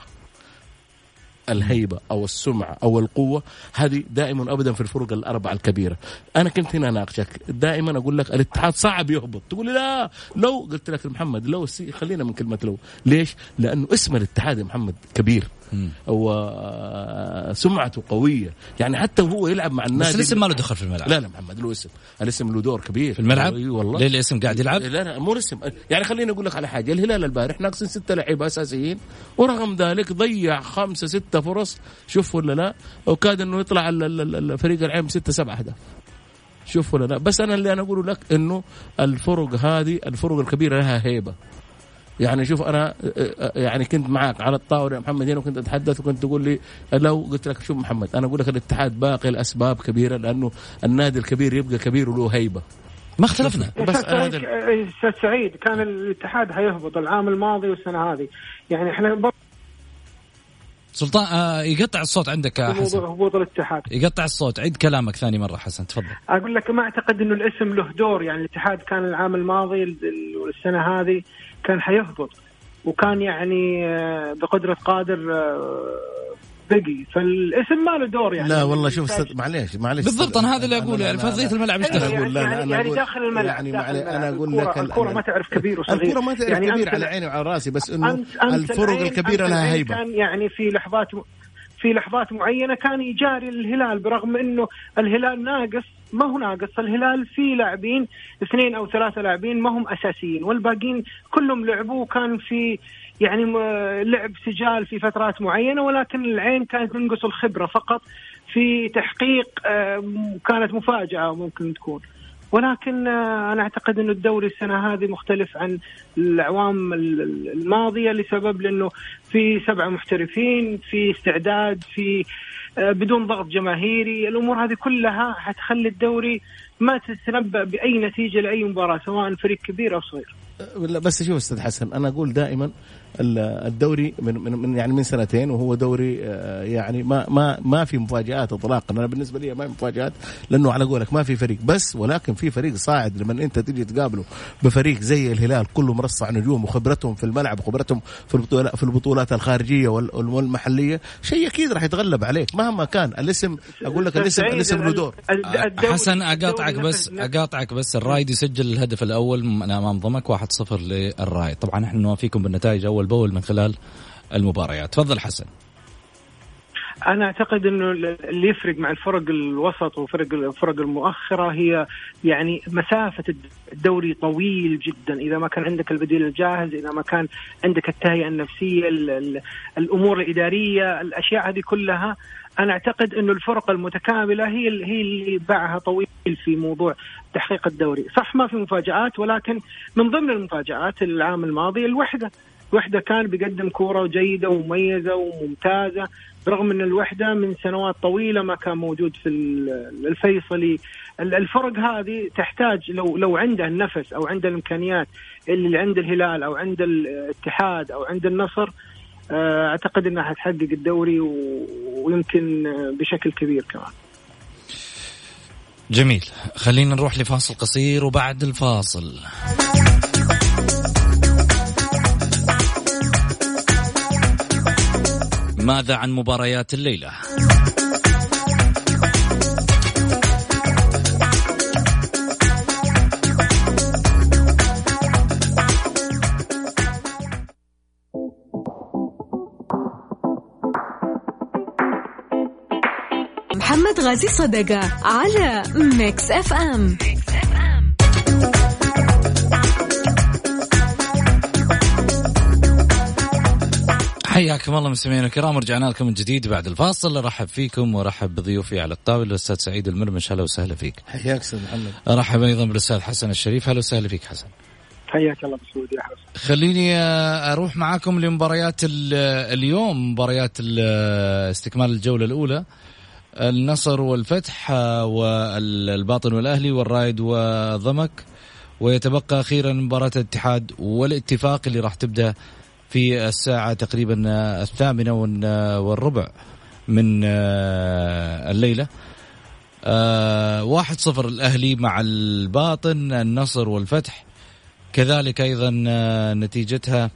الهيبة 1.49 1.99
أو 2.11 2.25
السمعة 2.25 2.77
أو 2.83 2.99
القوة 2.99 3.43
هذه 3.73 4.03
دائما 4.09 4.53
ابدا 4.53 4.73
في 4.73 4.81
الفرق 4.81 5.13
الأربعة 5.13 5.53
الكبيرة. 5.53 5.97
أنا 6.35 6.49
كنت 6.49 6.75
هنا 6.75 6.89
أناقشك. 6.89 7.27
دائما 7.47 7.97
أقول 7.97 8.17
لك 8.17 8.29
الاتحاد 8.29 8.73
صعب 8.73 9.11
يهبط. 9.11 9.41
تقول 9.49 9.65
لي 9.65 9.73
لا 9.73 10.11
لو 10.35 10.67
قلت 10.71 10.89
لك 10.89 11.05
محمد 11.05 11.47
لو 11.47 11.67
خلينا 11.91 12.23
من 12.23 12.33
كلمة 12.33 12.59
لو. 12.63 12.77
ليش؟ 13.05 13.35
لأنه 13.59 13.87
اسم 13.93 14.15
الاتحاد 14.15 14.59
يا 14.59 14.63
محمد 14.63 14.95
كبير. 15.15 15.47
وسمعته 16.07 18.03
قوية. 18.09 18.53
يعني 18.79 18.97
حتى 18.97 19.21
وهو 19.21 19.47
يلعب 19.47 19.71
مع 19.71 19.85
النادي 19.85 20.09
بس 20.09 20.15
الاسم 20.15 20.39
ما 20.39 20.45
له 20.45 20.53
دخل 20.53 20.75
في 20.75 20.83
الملعب. 20.83 21.09
لا 21.09 21.19
لا 21.19 21.27
محمد 21.27 21.59
له 21.59 21.71
اسم. 21.71 21.89
الاسم 22.21 22.53
له 22.53 22.61
دور 22.61 22.81
كبير. 22.81 23.13
في 23.13 23.19
الملعب؟ 23.19 23.55
إي 23.55 23.69
والله. 23.69 23.99
ليه 23.99 24.07
الاسم 24.07 24.39
قاعد 24.39 24.59
يلعب؟ 24.59 24.81
لا 24.81 25.03
لا 25.03 25.19
مو 25.19 25.37
اسم 25.37 25.59
يعني 25.89 26.03
خليني 26.03 26.31
أقول 26.31 26.45
لك 26.45 26.55
على 26.55 26.67
حاجة. 26.67 26.93
الهلال 26.93 27.23
البارح 27.23 27.61
ناقصين 27.61 27.87
ستة 27.87 28.15
لعيبة 28.15 28.45
أساسيين. 28.45 28.97
ورغم 29.37 29.75
ذلك 29.75 30.13
ضيع 30.13 30.61
خمسة 30.61 31.07
ستة 31.07 31.41
فرص. 31.41 31.77
شوف 32.07 32.35
ولا 32.35 32.53
لا؟ 32.53 32.73
وكاد 33.05 33.41
إنه 33.41 33.59
يطلع 33.59 33.89
الفريق 33.89 34.83
العين 34.83 35.05
بستة 35.05 35.31
سبعة 35.31 35.55
أهداف. 35.55 35.75
شوف 36.65 36.93
ولا 36.93 37.05
لا؟ 37.05 37.17
بس 37.17 37.41
أنا 37.41 37.55
اللي 37.55 37.73
أنا 37.73 37.81
أقوله 37.81 38.03
لك 38.03 38.19
إنه 38.31 38.63
الفرق 38.99 39.55
هذه 39.55 39.99
الفرق 40.05 40.39
الكبيرة 40.39 40.79
لها 40.79 41.05
هيبة. 41.05 41.33
يعني 42.19 42.45
شوف 42.45 42.61
أنا 42.61 42.93
يعني 43.55 43.85
كنت 43.85 44.09
معك 44.09 44.41
على 44.41 44.55
الطاولة 44.55 44.95
يا 44.95 45.01
محمد 45.01 45.29
هنا 45.29 45.39
وكنت 45.39 45.57
أتحدث 45.57 45.99
وكنت 45.99 46.19
تقول 46.19 46.43
لي 46.43 46.59
لو 46.93 47.27
قلت 47.31 47.47
لك 47.47 47.61
شوف 47.63 47.77
محمد 47.77 48.09
أنا 48.15 48.27
أقول 48.27 48.39
لك 48.39 48.49
الاتحاد 48.49 48.99
باقي 48.99 49.29
الاسباب 49.29 49.75
كبيرة 49.81 50.17
لأنه 50.17 50.51
النادي 50.83 51.19
الكبير 51.19 51.53
يبقى 51.53 51.77
كبير 51.77 52.09
وله 52.09 52.27
هيبة. 52.27 52.61
ما 53.19 53.25
اختلفنا. 53.25 53.71
بس 53.87 53.95
أستاذ 53.95 54.31
سعيد 54.31 54.87
أستاذ 54.87 55.11
سعيد 55.21 55.55
كان 55.55 55.81
الاتحاد 55.81 56.51
هيهبط 56.51 56.97
العام 56.97 57.27
الماضي 57.27 57.69
والسنة 57.69 58.13
هذه. 58.13 58.27
يعني 58.69 58.91
إحنا 58.91 59.15
برضه 59.15 59.35
سلطان 60.93 61.25
آه 61.25 61.61
يقطع 61.61 62.01
الصوت 62.01 62.29
عندك 62.29 62.59
يا 62.59 62.67
موضوع 62.67 62.83
حسن 62.83 62.97
هبوط 62.99 63.35
الاتحاد. 63.35 63.81
يقطع 63.91 64.23
الصوت 64.23 64.59
عيد 64.59 64.77
كلامك 64.77 65.15
ثاني 65.15 65.37
مرة 65.37 65.57
حسن 65.57 65.87
تفضل. 65.87 66.05
أقول 66.29 66.55
لك 66.55 66.69
ما 66.69 66.83
أعتقد 66.83 67.21
إنه 67.21 67.33
الاسم 67.33 67.65
له 67.75 67.91
دور 67.97 68.23
يعني 68.23 68.39
الاتحاد 68.39 68.77
كان 68.77 69.05
العام 69.05 69.35
الماضي 69.35 69.83
ال- 69.83 69.97
ال- 70.03 70.37
والسنة 70.37 70.81
هذه. 71.01 71.21
كان 71.63 71.81
حيهبط. 71.81 72.29
وكان 72.85 73.21
يعني 73.21 73.85
آه، 73.87 74.33
بقدرة 74.33 74.73
قادر 74.73 75.33
آه، 75.33 75.99
بقي. 76.69 77.05
فالاسم 77.13 77.83
ما 77.85 77.97
له 77.97 78.05
دور 78.07 78.33
يعني. 78.33 78.49
لا 78.49 78.63
والله 78.63 78.89
شوف 78.89 79.11
أستاذ 79.11 79.37
معليش 79.37 79.75
معلش 79.75 80.03
بالضبط 80.05 80.37
أنا 80.37 80.55
هذا 80.55 80.65
اللي 80.65 80.77
أقوله 80.77 81.05
يعني 81.05 81.17
فرضيه 81.17 81.47
أنا- 81.49 81.53
الملعب 81.53 81.81
لا، 81.81 81.87
لا، 81.87 82.41
يعني, 82.41 82.63
أنا 82.63 82.63
يعني 82.75 82.91
أقول- 82.91 82.95
داخل 82.95 83.19
الملعب 83.23 83.45
يعني 83.45 83.71
داخل 83.71 83.95
الملعب. 83.95 84.13
أنا 84.15 84.29
أقول 84.29 84.49
الكرة- 84.49 84.67
لك 84.69 84.77
ال- 84.77 84.83
الكرة 84.85 85.09
ال- 85.09 85.15
ما 85.15 85.21
تعرف 85.21 85.49
كبير 85.49 85.79
وصغير. 85.79 86.01
الكرة 86.03 86.19
ما 86.19 86.33
تعرف 86.33 86.49
يعني 86.49 86.71
كبير 86.71 86.89
على 86.89 87.05
عيني 87.05 87.25
وعلى 87.27 87.41
راسي 87.41 87.71
بس 87.71 87.89
إنه 87.89 88.19
الفرق 88.43 88.99
الكبيرة 89.01 89.47
لها 89.47 89.73
هيبة. 89.73 89.95
كان 89.95 90.11
يعني 90.13 90.49
في 90.49 90.69
لحظات 90.69 91.07
في 91.81 91.93
لحظات 91.93 92.33
معينة 92.33 92.75
كان 92.75 93.01
يجاري 93.01 93.49
الهلال 93.49 93.99
برغم 93.99 94.37
إنه 94.37 94.67
الهلال 94.97 95.43
ناقص 95.43 95.85
ما 96.13 96.25
هو 96.25 96.37
ناقص؟ 96.37 96.79
الهلال 96.79 97.25
في 97.25 97.55
لاعبين 97.55 98.07
اثنين 98.43 98.75
أو 98.75 98.87
ثلاثة 98.87 99.21
لاعبين 99.21 99.61
ما 99.61 99.69
هم 99.69 99.87
أساسيين 99.87 100.43
والباقيين 100.43 101.03
كلهم 101.31 101.65
لعبوا 101.65 102.01
وكان 102.01 102.37
في 102.37 102.79
يعني 103.21 103.45
لعب 104.03 104.31
سجال 104.45 104.85
في 104.85 104.99
فترات 104.99 105.41
معينة 105.41 105.81
ولكن 105.81 106.25
العين 106.25 106.65
كانت 106.65 106.93
تنقص 106.93 107.25
الخبرة 107.25 107.65
فقط 107.65 108.01
في 108.53 108.89
تحقيق 108.89 109.49
آه، 109.65 110.03
كانت 110.47 110.73
مفاجأة 110.73 111.35
ممكن 111.35 111.73
تكون. 111.73 112.01
ولكن 112.51 113.07
آه، 113.07 113.53
أنا 113.53 113.61
أعتقد 113.61 113.99
إنه 113.99 114.11
الدوري 114.11 114.47
السنة 114.47 114.93
هذه 114.93 115.07
مختلف 115.07 115.57
عن 115.57 115.79
الأعوام 116.17 116.93
ال- 116.93 117.21
ال- 117.21 117.51
الماضية 117.53 118.11
لسبب 118.11 118.61
لأنه 118.61 118.89
في 119.31 119.59
سبعه 119.67 119.89
محترفين 119.89 120.77
في 120.89 121.11
استعداد 121.11 121.83
في 121.95 122.25
بدون 122.77 123.27
ضغط 123.27 123.45
جماهيري. 123.45 124.27
الأمور 124.27 124.65
هذه 124.65 124.73
كلها 124.73 125.33
حتخلي 125.37 125.89
الدوري 125.89 126.41
ما 126.79 126.97
تتنبأ 126.97 127.63
بأي 127.63 127.97
نتيجة 127.97 128.39
لأي 128.39 128.63
مباراة 128.63 129.01
سواء 129.05 129.35
فريق 129.35 129.57
كبير 129.57 129.95
أو 129.95 130.01
صغير. 130.01 130.35
لا 130.77 130.99
بس 130.99 131.23
شوف 131.23 131.35
أستاذ 131.35 131.59
حسن 131.59 131.93
أنا 131.93 132.07
أقول 132.07 132.33
دائما 132.33 132.71
الدوري 133.19 134.13
من, 134.19 134.37
من, 134.39 134.51
من 134.51 134.77
يعني 134.77 134.93
من 134.93 135.03
سنتين 135.03 135.51
وهو 135.51 135.75
دوري 135.75 136.19
آه، 136.23 136.63
يعني 136.63 137.03
ما 137.03 137.25
ما 137.29 137.57
ما 137.61 137.85
في 137.85 137.97
مفاجآت 137.97 138.53
اطلاقا. 138.53 138.85
أنا 138.91 139.05
بالنسبة 139.05 139.39
لي 139.39 139.53
ما 139.53 139.65
في 139.67 139.71
مفاجآت 139.71 140.13
لأنه 140.49 140.71
على 140.73 140.85
قولك 140.85 141.13
ما 141.13 141.23
في 141.23 141.35
فريق 141.35 141.57
بس 141.65 141.95
ولكن 141.95 142.33
في 142.33 142.51
فريق 142.51 142.75
صاعد 142.75 143.17
لما 143.17 143.33
أنت 143.33 143.59
تيجي 143.59 143.85
تقابله 143.85 144.23
بفريق 144.63 144.99
زي 145.01 145.31
الهلال 145.31 145.65
كله 145.73 145.93
مرصع 145.93 146.31
نجوم 146.31 146.63
وخبرتهم 146.63 147.15
في 147.15 147.23
الملعب 147.23 147.59
وخبرتهم 147.59 148.01
في 148.27 148.35
البطولات 148.35 148.75
في 148.75 148.83
البطولات 148.83 149.33
الخارجية 149.33 149.87
وال- 149.87 150.15
والمحلية 150.15 151.01
شيء 151.21 151.47
أكيد 151.47 151.71
راح 151.73 151.83
يتغلب 151.83 152.23
عليك 152.23 152.55
مهما 152.55 152.85
كان. 152.85 153.09
الاسم 153.19 153.55
أقول 153.85 154.05
لك 154.05 154.17
الاسم 154.17 154.43
الاسم 154.43 154.83
له 154.83 154.91
دور. 154.91 155.15
الدوري- 155.31 155.93
حسن 155.93 156.21
أقاطعك 156.21 156.75
بس 156.75 157.09
أقاطعك 157.17 157.73
بس. 157.73 157.95
الرايد 157.95 158.29
يسجل 158.29 158.73
الهدف 158.73 159.03
الأول 159.03 159.45
من 159.45 159.71
أمام 159.71 159.99
ضمك 159.99 160.29
1-0 160.37 160.71
للرايد. 160.81 161.55
طبعا 161.55 161.85
إحنا 161.85 161.99
نوافيكم 161.99 162.43
بالنتائج 162.43 162.85
أول 162.85 163.02
باول 163.05 163.33
من 163.33 163.41
خلال 163.41 163.75
المباريات. 164.33 164.93
تفضل 164.93 165.19
حسن. 165.19 165.45
أنا 167.07 167.25
أعتقد 167.25 167.65
إنه 167.65 167.91
اللي 167.91 168.49
يفرق 168.49 168.77
مع 168.77 168.91
الفرق 168.91 169.29
الوسط 169.29 169.97
وفرق 169.97 170.33
الفرق 170.33 170.79
المؤخرة 170.79 171.51
هي 171.51 171.85
يعني 172.23 172.61
مسافة 172.67 173.23
الدوري 173.73 174.13
طويل 174.13 174.79
جدا. 174.79 175.19
إذا 175.19 175.37
ما 175.37 175.47
كان 175.47 175.63
عندك 175.63 175.91
البديل 175.91 176.25
الجاهز 176.25 176.73
إذا 176.73 176.91
ما 176.91 177.01
كان 177.01 177.27
عندك 177.63 177.89
التهيئة 177.89 178.27
النفسية 178.27 178.89
الأمور 179.77 180.21
الإدارية 180.21 181.01
الأشياء 181.01 181.49
هذه 181.49 181.61
كلها 181.65 182.15
أنا 182.59 182.73
أعتقد 182.73 183.13
إنه 183.13 183.31
الفرق 183.31 183.69
المتكاملة 183.69 184.47
هي 184.47 184.67
هي 184.85 185.01
اللي 185.01 185.37
باعها 185.37 185.79
طويل 185.79 186.07
في 186.43 186.55
موضوع 186.55 186.95
تحقيق 187.33 187.67
الدوري، 187.67 188.05
صح 188.17 188.35
ما 188.35 188.47
في 188.47 188.55
مفاجآت 188.55 189.19
ولكن 189.19 189.59
من 189.95 190.09
ضمن 190.09 190.29
المفاجآت 190.29 191.01
العام 191.01 191.43
الماضي 191.43 191.85
الوحدة، 191.85 192.31
الوحده 192.73 192.99
كان 192.99 193.27
بيقدم 193.27 193.69
كورة 193.69 194.07
جيدة 194.07 194.49
ومميزة 194.49 195.15
وممتازة 195.15 196.07
برغم 196.45 196.71
إن 196.71 196.81
الوحدة 196.81 197.33
من 197.33 197.55
سنوات 197.63 197.95
طويلة 198.01 198.41
ما 198.41 198.55
كان 198.55 198.77
موجود 198.77 199.15
في 199.15 199.29
الفيصلي. 200.05 200.79
الفرق 201.19 201.79
هذه 201.79 202.29
تحتاج 202.37 202.91
لو 202.91 203.17
لو 203.17 203.37
عنده 203.37 203.67
النفس 203.67 204.13
أو 204.13 204.27
عنده 204.27 204.49
الإمكانيات 204.49 205.07
اللي 205.49 205.77
عند 205.77 205.97
الهلال 205.97 206.43
أو 206.43 206.55
عند 206.55 206.81
الاتحاد 206.81 207.91
أو 207.91 208.03
عند 208.03 208.25
النصر 208.25 208.69
آه، 209.31 209.67
أعتقد 209.67 210.07
إنها 210.07 210.23
حتحقق 210.23 210.67
الدوري 210.71 211.19
ويمكن 212.03 212.63
بشكل 212.99 213.31
كبير 213.31 213.63
كمان. 213.69 213.91
جميل. 215.91 216.25
خلينا 216.55 216.95
نروح 216.95 217.17
لفاصل 217.17 217.53
قصير 217.53 218.05
وبعد 218.05 218.43
الفاصل. 218.43 219.19
ماذا 225.63 225.95
عن 225.95 226.11
مباريات 226.11 226.73
الليلة؟ 226.73 227.11
محمد 243.55 243.99
غازي 243.99 244.27
صدقة 244.27 244.81
على 245.03 245.63
ميكس 245.75 246.31
اف 246.31 246.53
ام 246.53 246.97
حياكم 254.33 254.75
الله 254.75 254.89
مستمعينا 254.89 255.25
الكرام 255.25 255.55
ورجعنا 255.55 255.85
لكم 255.85 256.07
من 256.07 256.13
جديد 256.13 256.47
بعد 256.47 256.67
الفاصل. 256.67 257.17
أرحب 257.17 257.47
فيكم 257.47 257.95
وارحب 257.95 258.35
بضيوفي 258.35 258.79
على 258.79 258.93
الطاولة 258.93 259.23
الأستاذ 259.23 259.55
سعيد 259.55 259.87
المرمش. 259.87 260.31
أهلا 260.31 260.43
وسهلا 260.43 260.75
فيك. 260.75 260.95
حياك 261.07 261.41
أستاذ 261.41 261.63
محمد. 261.63 261.91
أرحب 262.07 262.43
أيضا 262.43 262.65
بالأستاذ 262.65 262.99
حسن 262.99 263.29
الشريف. 263.29 263.69
أهلا 263.69 263.77
وسهلا 263.77 264.07
فيك 264.07 264.23
حسن. 264.23 264.45
حياك 265.07 265.43
الله 265.43 265.57
بسعود 265.57 265.87
يا 265.93 266.03
حسن. 266.03 266.47
خليني 266.47 266.97
أروح 267.51 267.75
معاكم 267.75 268.19
لمباريات 268.19 268.81
اليوم 268.83 270.11
مباريات 270.11 270.57
استكمال 270.59 271.91
الجولة 271.91 272.25
الأولى. 272.25 272.65
النصر 273.33 274.01
والفتح 274.01 274.71
والباطن 275.03 276.33
والأهلي 276.33 276.71
والرايد 276.71 277.19
وضمك. 277.19 278.11
ويتبقى 278.79 279.39
أخيرا 279.39 279.73
مباراة 279.73 280.11
الاتحاد 280.15 280.71
والاتفاق 280.79 281.61
اللي 281.67 281.79
راح 281.79 281.95
تبدأ 281.95 282.33
في 282.93 283.27
الساعة 283.27 283.73
تقريبا 283.73 284.23
الثامنة 284.61 285.13
والربع 285.79 286.27
من 286.87 287.23
الليلة. 288.53 288.87
واحد 290.63 290.99
صفر 290.99 291.27
الأهلي 291.27 291.75
مع 291.75 292.01
الباطن 292.01 293.11
النصر 293.11 293.69
والفتح. 293.69 294.25
كذلك 294.93 295.41
أيضا 295.41 295.69
نتيجتها 296.33 297.11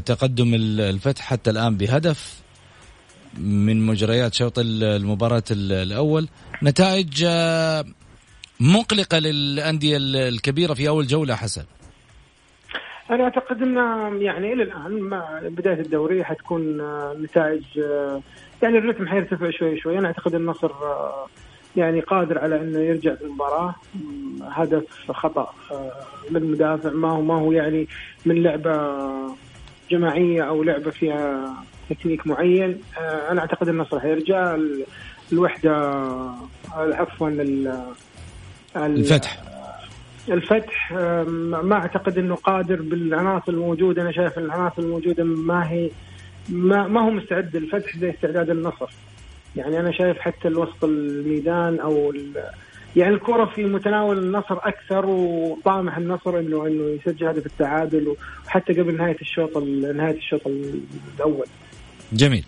تقدم 0.00 0.54
الفتح 0.54 1.22
حتى 1.22 1.50
الآن 1.50 1.76
بهدف 1.76 2.34
من 3.38 3.86
مجريات 3.86 4.34
شوط 4.34 4.58
المباراة 4.58 5.44
الأول. 5.50 6.28
نتائج 6.62 7.26
مقلقة 8.60 9.18
للأندية 9.18 9.96
الكبيرة 10.00 10.74
في 10.74 10.88
أول 10.88 11.06
جولة 11.06 11.34
حسن. 11.34 11.64
أنا 13.10 13.24
أعتقد 13.24 13.62
ان 13.62 13.76
يعني 14.22 14.52
إلى 14.52 14.62
الآن 14.62 15.00
مع 15.00 15.40
بداية 15.42 15.80
الدوري 15.80 16.24
حتكون 16.24 16.82
نتائج 17.22 17.62
يعني 18.62 18.78
الرتم 18.78 19.08
حيرتفع 19.08 19.50
شوي 19.50 19.80
شوي. 19.80 19.98
أنا 19.98 20.06
أعتقد 20.06 20.34
النصر 20.34 20.70
يعني 21.76 22.00
قادر 22.00 22.38
على 22.38 22.60
إنه 22.60 22.78
يرجع 22.78 23.14
في 23.14 23.24
المباراه 23.24 23.74
هدف 24.42 25.10
خطأ 25.10 25.54
للمدافع 26.30 26.90
ما 26.90 27.10
هو 27.10 27.22
ما 27.22 27.34
هو 27.34 27.52
يعني 27.52 27.88
من 28.26 28.42
لعبة 28.42 28.96
جماعية 29.90 30.42
أو 30.42 30.62
لعبة 30.62 30.90
فيها 30.90 31.54
تكنيك 31.90 32.26
معين. 32.26 32.80
أنا 33.30 33.40
أعتقد 33.40 33.68
النصر 33.68 34.00
حيرجع. 34.00 34.56
الوحدة 35.32 36.02
عفوا 36.74 37.28
الفتح. 38.76 39.42
الفتح 40.28 40.92
ما 41.62 41.74
أعتقد 41.74 42.18
إنه 42.18 42.34
قادر 42.34 42.82
بالعناصر 42.82 43.52
الموجودة 43.52 44.02
أنا 44.02 44.12
شايف 44.12 44.38
العناصر 44.38 44.82
الموجودة 44.82 45.24
ما 45.24 45.70
هي 45.70 45.90
ما, 46.48 46.88
ما 46.88 47.00
هو 47.00 47.10
مستعد 47.10 47.56
الفتح 47.56 47.96
زي 47.96 48.10
استعداد 48.10 48.50
النصر 48.50 48.90
يعني 49.56 49.80
أنا 49.80 49.92
شايف 49.92 50.18
حتى 50.18 50.48
الوسط 50.48 50.84
الميدان 50.84 51.80
أو 51.80 52.14
يعني 52.96 53.14
الكرة 53.14 53.44
في 53.44 53.64
متناول 53.64 54.18
النصر 54.18 54.58
أكثر 54.58 55.06
وطامح 55.06 55.96
النصر 55.96 56.38
إنه 56.38 56.66
إنه 56.66 56.98
يسجل 57.00 57.26
هدف 57.26 57.46
التعادل 57.46 58.16
وحتى 58.46 58.72
قبل 58.72 58.96
نهاية 58.96 59.16
الشوط 59.20 59.56
نهاية 59.94 60.16
الشوط 60.16 60.40
الأول. 61.16 61.46
جميل. 62.12 62.44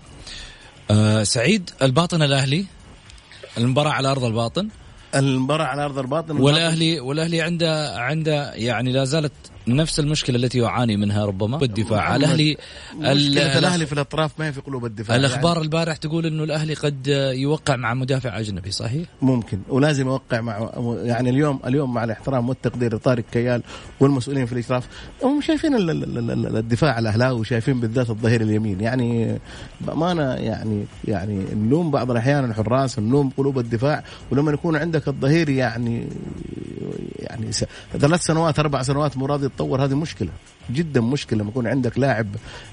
آه 0.90 1.22
سعيد 1.22 1.70
الباطن 1.82 2.22
الأهلي 2.22 2.66
المباراة 3.58 3.90
على 3.90 4.10
أرض 4.10 4.24
الباطن 4.24 4.68
المباراة 5.14 5.64
على 5.64 5.84
أرض 5.84 5.98
الباطن. 5.98 6.36
والاهلي 6.36 7.00
والأهلي 7.00 7.42
عنده 7.42 8.00
عنده 8.00 8.54
يعني 8.54 8.92
لا 8.92 9.04
زالت 9.04 9.32
نفس 9.68 10.00
المشكلة 10.00 10.36
التي 10.36 10.58
يعاني 10.58 10.96
منها 10.96 11.24
ربما 11.24 11.58
بالدفاع. 11.58 12.16
الأهلي 12.16 12.56
مشكلة 12.96 13.58
الأهلي 13.58 13.86
في 13.86 13.92
الأطراف 13.92 14.30
ما 14.38 14.46
هي 14.46 14.52
في 14.52 14.60
قلوب 14.60 14.84
الدفاع 14.84 15.16
الأخبار 15.16 15.52
يعني 15.52 15.64
البارح 15.64 15.96
تقول 15.96 16.26
إنه 16.26 16.44
الأهلي 16.44 16.74
قد 16.74 17.06
يوقع 17.32 17.76
مع 17.76 17.94
مدافع 17.94 18.38
أجنبي 18.38 18.70
صحيح؟ 18.70 19.08
ممكن 19.22 19.58
ولازم 19.68 20.06
يوقع 20.06 20.40
مع 20.40 20.70
يعني 21.02 21.30
اليوم 21.30 21.60
اليوم 21.66 21.94
مع 21.94 22.04
الاحترام 22.04 22.48
والتقدير 22.48 22.94
لطارق 22.94 23.24
كيال 23.32 23.62
والمسؤولين 24.00 24.46
في 24.46 24.52
الإشراف. 24.52 24.86
هم 25.22 25.40
شايفين 25.40 25.76
الدفاع 26.56 26.98
الأهلاوي 26.98 27.40
وشايفين 27.40 27.80
بالذات 27.80 28.10
الظهير 28.10 28.40
اليمين. 28.40 28.80
يعني 28.80 29.38
بامانه 29.80 30.34
يعني 30.34 30.84
يعني 31.04 31.44
نلوم 31.54 31.90
بعض 31.90 32.10
الأحيان 32.10 32.44
الحراس 32.44 32.98
نلوم 32.98 33.30
قلوب 33.36 33.58
الدفاع 33.58 34.04
ولما 34.30 34.52
يكون 34.52 34.76
عندك 34.76 35.07
الظهير 35.08 35.48
يعني 35.48 36.08
يعني 37.18 37.52
ثلاث 37.98 38.22
سنوات 38.22 38.58
أربع 38.58 38.82
سنوات 38.82 39.16
مو 39.16 39.26
راضي 39.26 39.46
يتطور 39.46 39.84
هذه 39.84 39.94
مشكلة. 39.94 40.30
جدا 40.70 41.00
مشكلة 41.00 41.38
لما 41.38 41.50
يكون 41.50 41.66
عندك 41.66 41.98
لاعب 41.98 42.26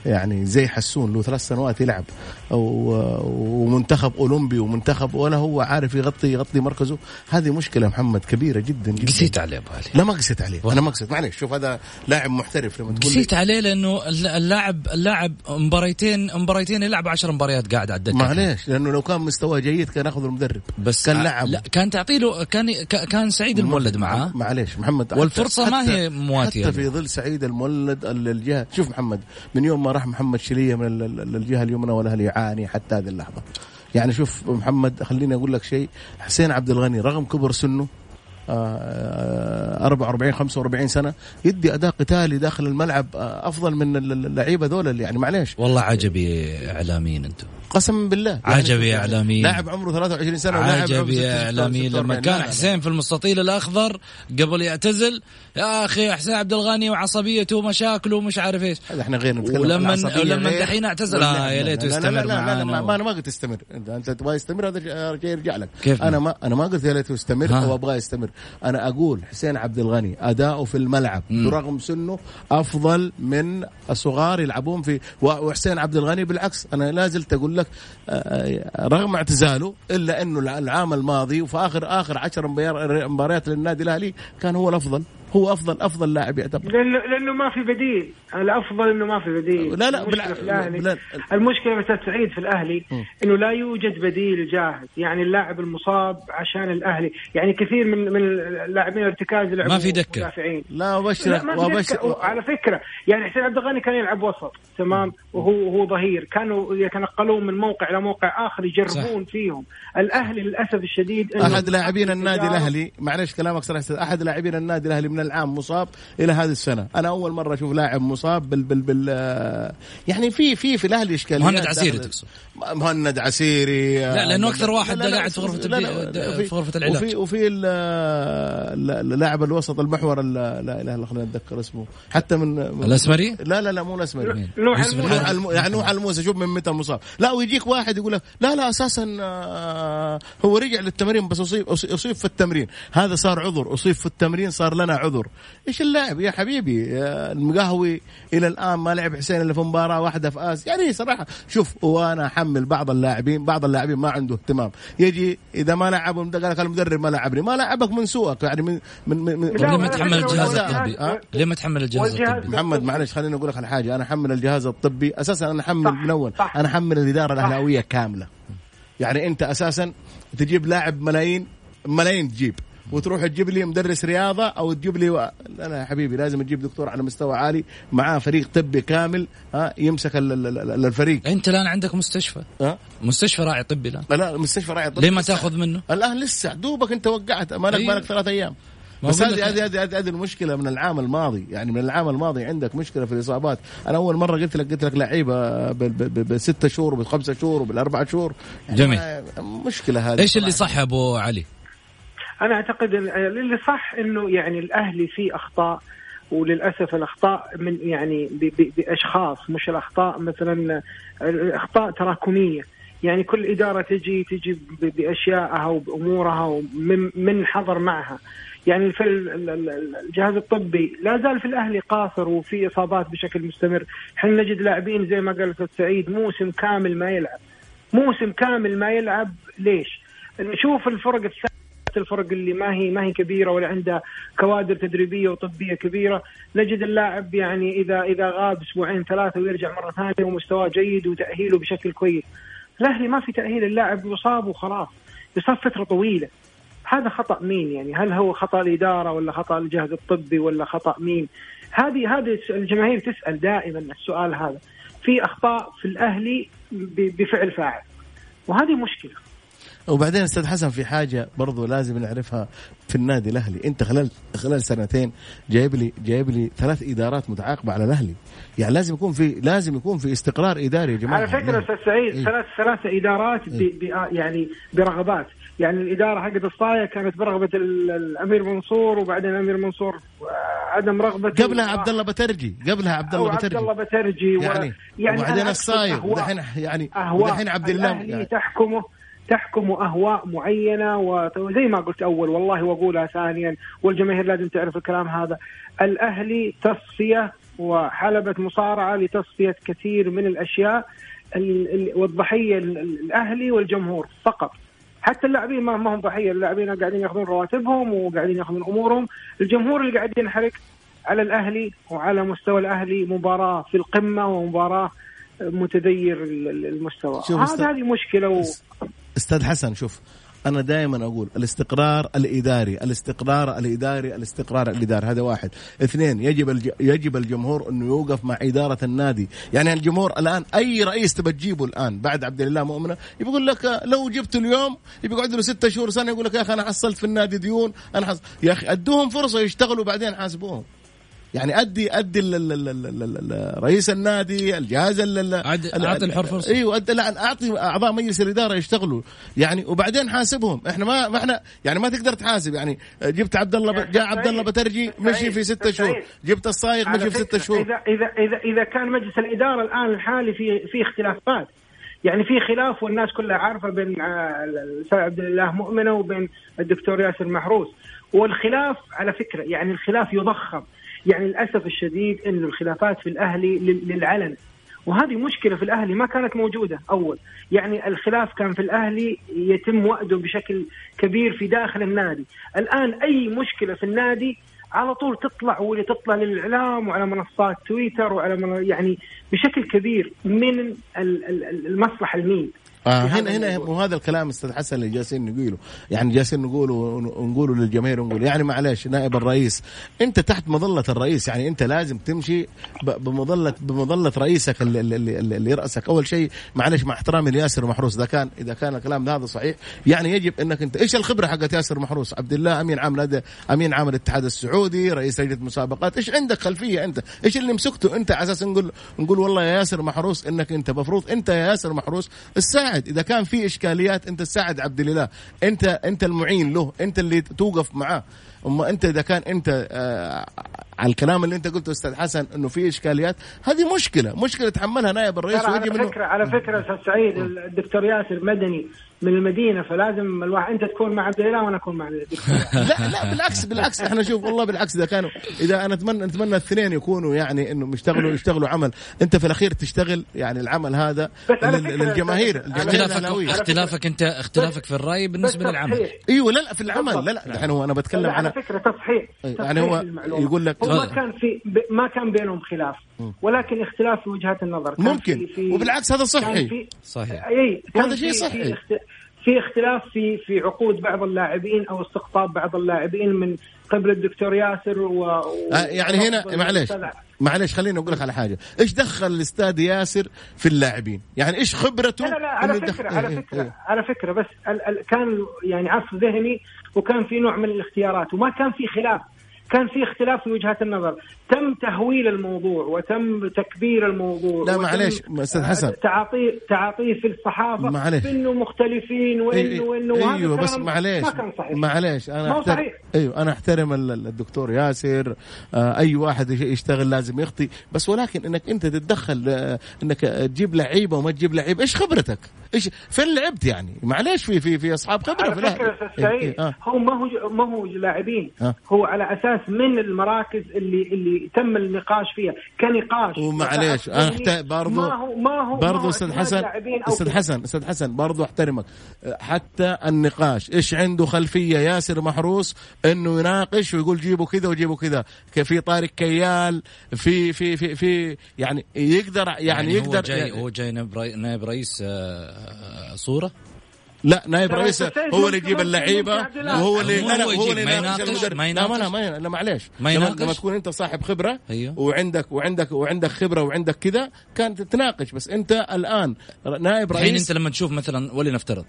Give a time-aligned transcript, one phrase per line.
[0.05, 2.03] يعني زي حسون له ثلاث سنوات يلعب
[2.51, 6.97] ومنتخب أولمبي ومنتخب ولا هو عارف يغطي يغطي مركزه.
[7.29, 9.07] هذه مشكلة محمد كبيرة جدا جدا.
[9.07, 10.59] قسيت عليه بالي لا ما قسيت عليه.
[10.71, 11.11] أنا ما قسيت.
[11.11, 17.07] معلش شوف هذا لاعب محترف لما تقول قسيت عليه لأنه اللاعب اللاعب مباريتين مباريتين يلعب
[17.07, 18.15] 10 مباريات قاعد على الدكة.
[18.17, 20.61] معليش لأنه لو كان مستواه جيد كان يأخذ المدرب.
[20.77, 24.31] بس كان لعب لا كان تعطي له كان كان سعيد المولد معاه.
[24.35, 29.19] معليش محمد والفرصة ما هي مواتية حتى في ظل سعيد المولد الجهه شوف محمد
[29.55, 30.85] من يوم ما راح محمد شلية من
[31.35, 33.41] الجهه اليمنى والاهلي يعاني حتى هذه اللحظة.
[33.95, 35.89] يعني شوف محمد خليني أقول لك شيء.
[36.19, 37.87] حسين عبد الغني رغم كبر سنه
[38.49, 41.13] 44 45 سنة
[41.45, 45.55] يدي أداء قتالي داخل الملعب أفضل من اللعيبة ذول يعني معليش.
[45.57, 47.47] والله عجبي إعلاميين أنتم.
[47.69, 48.39] قسما بالله.
[48.43, 49.41] عجب يا يعني إعلامي.
[49.41, 52.21] لاعب عمره 23 سنة ولاعب عجب يا 46 اعلامي لما 46.
[52.21, 52.49] كان لا، لا، لا.
[52.49, 53.97] حسين في المستطيل الأخضر
[54.39, 55.21] قبل يعتزل
[55.55, 58.77] يا أخي حسين عبد الغني وعصبيته ومشاكله ومش عارف إيش.
[59.01, 61.35] إحنا غير نتكلم ولما- ولما دحين اعتزل، واللعب.
[61.35, 63.57] آه، يا لا، ليته لا، لا، يستمر لا لا لا ما, أنا ما قلت يستمر
[63.91, 65.69] انت تبغى يستمر؟ هذا يرجع لك.
[65.83, 67.49] كيف أنا ما أنا ما قلت يا ليته يستمر.
[67.63, 68.29] أو ابغاه يستمر.
[68.63, 72.19] أنا أقول حسين عبد الغني أداؤه في الملعب برغم سنه
[72.51, 77.67] أفضل من الصغار يلعبون في وحسين عبد الغني بالعكس أنا لا زلت أقول لك
[78.09, 78.13] آه،
[78.75, 84.13] آه، رغم اعتزاله إلا إنه العام الماضي وفي آخر آخر 10 مبار- مباريات للنادي الأهلي
[84.41, 85.03] كان هو الأفضل.
[85.35, 86.71] هو افضل أفضل لاعب يعتبر.
[86.71, 88.13] لأنه لأنه ما في بديل.
[88.35, 89.79] الأفضل إنه ما في بديل.
[89.79, 90.97] لا، لا، المشكلة بالع- في بلا-
[91.33, 92.83] المشكلة يا أستاذ سعيد في الأهلي
[93.23, 94.87] إنه لا يوجد بديل جاهز.
[94.97, 97.11] يعني اللاعب المصاب عشان الأهلي.
[97.35, 98.21] يعني كثير من من
[98.65, 100.21] اللاعبين الارتكاز ما في دكة.
[100.21, 100.63] مدافعين.
[100.69, 102.05] لا لا ابشرك ما في دكة.
[102.05, 106.23] وابشر على فكرة يعني حسين عبد الغني كان يلعب وسط تمام؟ وهو وهو ظهير.
[106.31, 109.65] كانوا يتنقلون من موقع إلى موقع آخر يجربون فيهم.
[109.97, 112.47] الأهلي للأسف الشديد أحد لاعبين النادي.
[112.47, 115.87] الاهلي معلش كلامك صراحة أحد لاعبين النادي الأهلي من العام مصاب
[116.19, 119.71] إلى هذه السنة أنا أول مرة أشوف لاعب مصاب بال بال, بال
[120.07, 122.27] يعني في في في الأهلي إشكاليات مهند عسيري تقصد.
[122.75, 126.95] مهند عسيري لا، لأنه أكثر لا، واحد قاعد في غرفة لا، لا، في غرفة العلاج.
[127.03, 131.85] وفي وفي ال- ال- اللاعب الوسط المحور ال- لا إله إلا الله خلينا نتذكر اسمه
[132.09, 134.79] حتى من الأسمري؟ لا لا لا مو الأسمري نوح
[135.29, 135.55] الموسى.
[135.55, 139.17] يعني نوح الموسى شوف من متى مصاب لا ويجيك واحد يقول لك لا لا أساسا
[139.21, 144.51] آه، هو رجع للتمرين بس اصيب أصيب في التمرين هذا صار عذر أصيب في التمرين
[144.51, 145.14] صار لنا عذر
[145.67, 146.85] إيش اللاعب يا حبيبي؟
[147.31, 148.01] المقهوي.
[148.33, 150.73] إلى الآن ما لعب حسين إلا في مباراة واحدة في آسيا.
[150.73, 154.71] يعني صراحة شوف وأنا أحمل بعض اللاعبين بعض اللاعبين ما عنده اهتمام.
[154.99, 157.41] يجي إذا ما لعب قال لك المدرب ما لعبني.
[157.41, 161.21] ما لعبك من سوءك يعني من من من, من ليه ما تحمل الجهاز الطبي؟ ها؟
[161.33, 163.95] ليه ما تحمل الجهاز الطبي؟ محمد معلش خليني أقول لك على حاجة.
[163.95, 166.33] أنا أحمل الجهاز الطبي أساسا أنا أحمل من أول.
[166.55, 168.27] أنا أحمل الإدارة الأهلاوية كاملة.
[168.99, 169.93] يعني أنت أساسا
[170.37, 171.47] تجيب لاعب ملايين
[171.85, 172.59] ملايين تجيب.
[172.91, 175.31] وتروح تجيب لي مدرس رياضة أو تجيب لي و...
[175.57, 179.73] لا لا يا حبيبي لازم تجيب دكتور على مستوى عالي معاه فريق طبي كامل ها
[179.77, 184.15] يمسك ال- ال- ال- الفريق أنت الآن عندك مستشفى ها مستشفى راعي طبي الآن لا
[184.15, 185.21] لا المستشفى راعي طبي ليه ما.
[185.21, 187.93] تأخذ منه؟ الآن لسه دوبك انت وقعت مالك أيوه.
[187.93, 188.55] بالك ثلاث أيام
[189.03, 193.05] بس هذه هذه هذه هذه- المشكلة من العام الماضي يعني من العام الماضي عندك مشكلة
[193.05, 195.71] في الإصابات أنا أول مرة قلت لك قلت لك لعيبة
[196.23, 198.33] بستة شهور وبخمسة شهور وبالاربع شهور
[198.67, 198.99] يعني جميل.
[199.65, 200.51] مشكلة هذه إيش اللي.
[200.51, 201.45] صح أبو علي؟
[202.41, 205.79] أنا أعتقد اللي صح إنه يعني الأهلي فيه أخطاء
[206.31, 208.29] وللأسف الأخطاء من يعني
[208.77, 210.81] بأشخاص مش الأخطاء مثلا
[211.21, 212.61] الاخطاء تراكمية.
[213.03, 218.19] يعني كل إدارة تجي تجي باشيائها وبأمورها ومن من حضر معها.
[218.67, 223.41] يعني في ال- ال- ال- الجهاز الطبي لا زال في الأهلي قاصر وفي إصابات بشكل
[223.41, 223.83] مستمر،
[224.17, 227.39] إحنا نجد لاعبين زي ما قال سعيد موسم كامل ما يلعب.
[227.93, 230.01] موسم كامل ما يلعب ليش؟
[230.39, 231.64] نشوف الفرق الثانية.
[231.97, 234.01] الفرق اللي ما هي ما هي كبيرة ولا عندها
[234.39, 236.23] كوادر تدريبية وطبية كبيرة.
[236.55, 241.91] نجد اللاعب يعني اذا إذا غاب أسبوعين ثلاثة ويرجع مرة ثانية ومستواه جيد وتأهيله بشكل
[241.91, 242.23] كويس.
[242.81, 244.87] الأهلي ما في تأهيل اللاعب يصاب وخلاص.
[245.37, 246.27] يصاب فترة طويلة.
[246.83, 251.27] هذا خطأ مين يعني؟ هل هو خطأ الإدارة ولا خطأ الجهاز الطبي ولا خطأ مين؟
[251.71, 254.59] هذه هذه الجماهير تسأل دائما السؤال هذا.
[255.03, 256.49] في أخطاء في الأهلي
[256.97, 257.81] بفعل فاعل.
[258.47, 259.24] وهذه مشكلة.
[259.87, 262.47] وبعدين أستاذ حسن في حاجة برضو لازم نعرفها
[262.87, 263.59] في النادي الأهلي.
[263.65, 265.11] أنت خلال خلال سنتين
[265.49, 268.15] جايب لي جايب لي ثلاث إدارات متعاقبة على الأهلي.
[268.57, 271.17] يعني لازم يكون في لازم يكون في استقرار إداري يا جماعة.
[271.17, 272.23] على فكرة أستاذ سعيد إيه.
[272.23, 275.27] ثلاث ثلاث إدارات ب ب يعني برغبات.
[275.59, 281.43] يعني الإدارة حقت الصايه كانت برغبة ال- الأمير منصور وبعدين الأمير منصور آه، عدم رغبته
[281.43, 282.55] قبلها عبد الله بترجي.
[282.69, 283.57] قبلها عبد الله بترجي.
[283.57, 285.47] الله بترجي و- يعني يعني وبعدين.
[286.03, 288.25] ودحين يعني ودحين عبد الله يعني.
[288.25, 288.83] تحكمه.
[289.29, 290.97] تحكم أهواء معينة
[291.37, 295.37] وزي ما قلت أول والله وأقولها ثانيا والجماهير لازم تعرف الكلام هذا.
[295.81, 300.87] الأهلي تصفية وحلبة مصارعة لتصفية كثير من الأشياء
[301.35, 304.51] ال- ال- والضحية ال- ال- الأهلي والجمهور فقط.
[305.01, 309.07] حتى اللاعبين ما هم ضحية اللاعبين قاعدين ياخذون رواتبهم وقاعدين ياخذون أمورهم.
[309.41, 310.51] الجمهور اللي قاعد ينحرق
[311.05, 314.91] على الأهلي وعلى مستوى الأهلي مباراة في القمة ومباراة
[315.41, 317.21] متدير ال- ال- المستوى.
[317.29, 318.41] هذا هذه مشكلة و...
[319.17, 319.99] أستاذ حسن شوف
[320.45, 325.49] أنا دائما أقول الاستقرار الإداري الاستقرار الإداري الاستقرار الإداري هذا واحد.
[325.83, 326.69] اثنين يجب الج...
[326.79, 329.29] يجب الجمهور إنه يوقف مع إدارة النادي.
[329.53, 334.09] يعني الجمهور الآن أي رئيس تبى تجيبه الآن بعد عبد الله مؤمنة يقول لك لو
[334.09, 337.37] جبت اليوم يقعد له ستة شهور سنة يقول لك يا أخي أنا حصلت في النادي
[337.37, 338.21] ديون أنا حصل...
[338.43, 340.63] يا أخي أدوهم فرصة يشتغلوا بعدين حاسبوهم.
[341.35, 345.33] يعني ادي أدي ال- ال- ال- ال- ال- ال- رئيس النادي الجهاز ال-
[346.03, 346.53] الحر فرصة.
[346.53, 349.01] إيوه لا أعطي أعضاء مجلس الإدارة يشتغلوا.
[349.37, 350.61] يعني وبعدين حاسبهم.
[350.69, 352.53] إحنا ما ما إحنا يعني ما تقدر تحاسب.
[352.53, 355.71] يعني جبت عبد الله ب- جاء عبد الله بترجي مشي في ستة.
[355.71, 356.03] شهور.
[356.25, 357.59] جبت الصايغ مشي في ستة شهور.
[357.61, 361.47] اذا اذا اذا إذا كان مجلس الإدارة الآن الحالي في في اختلافات.
[362.03, 367.27] يعني في خلاف والناس كلها عارفة بين آه، الاستاذ عبد الله مؤمنة وبين الدكتور ياسر
[367.27, 367.67] محروس.
[368.13, 370.61] والخلاف على فكرة يعني الخلاف يضخم.
[371.05, 374.35] يعني للأسف الشديد انه الخلافات في الأهلي لل- للعلن.
[374.85, 377.17] وهذه مشكلة في الأهلي ما كانت موجودة أول.
[377.51, 380.65] يعني الخلاف كان في الأهلي يتم وأده بشكل
[380.97, 382.25] كبير في داخل النادي.
[382.57, 384.37] الآن أي مشكلة في النادي
[384.73, 388.97] على طول تطلع واللي تطلع للإعلام وعلى منصات تويتر وعلى من يعني
[389.31, 392.51] بشكل كبير من ال- ال- المصلحة المين.
[392.87, 393.05] آه.
[393.05, 393.57] هنا هنا.
[393.57, 395.57] وهذا الكلام أستاذ حسن اللي جالسين نقوله.
[395.91, 399.61] يعني جالسين نقوله ونقوله للجماهير ونقول يعني معلش نائب الرئيس
[400.01, 402.47] أنت تحت مظلة الرئيس يعني أنت لازم تمشي
[402.83, 407.95] بمظلة بمظلة رئيسك اللي, اللي, اللي, اللي يرأسك أول شيء معلش مع احترامي لياسر محروس
[407.95, 409.55] إذا كان إذا كان الكلام هذا صحيح.
[409.85, 413.21] يعني يجب أنك أنت إيش الخبرة حقت ياسر محروس؟ عبد الله أمين عام نادي
[413.51, 415.97] أمين عام الاتحاد السعودي رئيس لجنة مسابقات.
[415.97, 419.81] إيش عندك خلفية أنت؟ إيش اللي مسكته أنت على أساس نقول نقول والله يا ياسر
[419.81, 422.09] محروس إنك أنت مفروض أنت يا ياسر محروس
[422.75, 425.09] الساعد إذا كان في إشكاليات أنت تساعد عبد الإله.
[425.43, 426.73] أنت أنت المعين له.
[426.81, 428.03] أنت اللي توقف معاه.
[428.45, 430.25] أما أنت إذا كان أنت آه
[430.79, 434.23] على الكلام اللي أنت قلته أستاذ حسن إنه في إشكاليات هذه مشكلة.
[434.23, 438.67] مشكلة تحملها نائب الرئيس على فكرة على فكرة أستاذ سعيد الدكتور ياسر مدني
[439.05, 441.89] من المدينة فلازم الواحد أنت تكون مع عبد الإله وأنا أكون مع
[442.53, 446.71] لا لا بالعكس بالعكس إحنا شوف والله بالعكس إذا كانوا إذا أنا اتمنى نتمنى الاثنين
[446.73, 451.09] يكونوا يعني انهم يشتغلوا يشتغلوا عمل أنت في الأخير تشتغل يعني العمل هذا
[451.43, 453.29] للجماهير اختلافك.
[453.29, 455.89] اختلافك انت اختلافك في الرأي بالنسبة للعمل.
[456.09, 457.25] أيوه لا لا في العمل لا لا.
[457.25, 459.09] الحين هو أنا بتكلم على على فكرة تصحيح
[459.45, 459.83] يعني هو.
[460.05, 460.95] يقول لك- هو ما هذا.
[460.95, 462.75] كان في ما كان بينهم خلاف
[463.21, 465.27] ولكن اختلاف في وجهات النظر ممكن.
[465.51, 466.67] وبالعكس هذا صحي.
[466.83, 467.27] صحيح.
[467.27, 468.55] أي وهذا شيء صحي.
[469.25, 473.35] في اخت- في اختلاف في في عقود بعض اللاعبين أو استقطاب بعض اللاعبين من
[473.69, 475.05] قبل الدكتور ياسر و, و...
[475.53, 476.73] آه يعني هنا معلش
[477.19, 478.37] معلش خليني أقول لك على حاجة.
[478.59, 480.07] إيش دخل الاستاذ ياسر
[480.37, 483.53] في اللاعبين؟ يعني إيش خبرته لا لا لا على فكرة يدخل- على إيه، فكرة إيه.
[483.67, 486.41] على فكرة بس ال ال كان يعني عصف ذهني
[486.75, 489.01] وكان في نوع من الاختيارات وما كان في خلاف.
[489.51, 490.95] كان في اختلاف في وجهات النظر
[491.29, 495.73] تم تهويل الموضوع وتم تكبير الموضوع لا، معليش، أستاذ حسن.
[495.83, 498.03] تعاطيه تعاطيه في الصحافة معليش.
[498.03, 502.39] بأنه مختلفين وانه إيه، وإنه وهذا أيوه بس معليش ما كان صحيح معليش أنا ما
[502.39, 502.73] احترم صحيح.
[502.95, 505.15] أيوه أنا أحترم ال- ال- الدكتور ياسر
[505.53, 510.55] آه أي واحد يش- يشتغل لازم يخطي بس ولكن إنك أنت تتدخل آه إنك تجيب
[510.55, 512.19] لعيبة وما تجيب لعيبة إيش خبرتك؟
[512.55, 515.35] إيش فين لعبت يعني؟ معليش في في في أصحاب خبرة على.
[515.35, 516.55] فكرة إيه، إيه، آه.
[516.63, 518.55] هو ما هو ما هو لاعبين آه.
[518.71, 524.45] هو على أساس من المراكز اللي اللي تم النقاش فيها كنقاش ومعليش أنا أحت...
[524.45, 526.43] برضو ما هو ما هو ما برضو هو أستاذ حسن
[526.87, 527.09] أستاذ.
[527.09, 528.65] حسن أستاذ حسن برضو أحترمك
[529.19, 535.61] حتى النقاش إيش عنده خلفية ياسر محروس إنه يناقش ويقول جيبوا كذا وجيبوا كذا في
[535.61, 536.63] طارق كيال
[536.95, 540.71] في في في في يعني يقدر يعني, يعني يقدر هو جاي يعني هو جاي
[541.15, 542.44] نائب رئيس آه،
[542.95, 543.31] صورة؟
[544.03, 546.15] لا نائب رئيس هو اللي يجيب اللعيبة.
[546.35, 548.37] وهو اللي هو لا لا هو اللي ما يناقش يناقش، المدرب.
[548.37, 548.91] ما لا ما لا يناقش.
[548.91, 549.63] ما لا معليش.
[549.79, 550.21] ما لما, يناقش.
[550.21, 551.79] لما تكون انت صاحب خبرة أيوه.
[551.79, 555.11] وعندك وعندك وعندك خبرة وعندك كذا كانت تناقش.
[555.11, 556.15] بس انت الآن
[556.59, 558.65] نائب الحين رئيس انت لما تشوف مثلا ولنفترض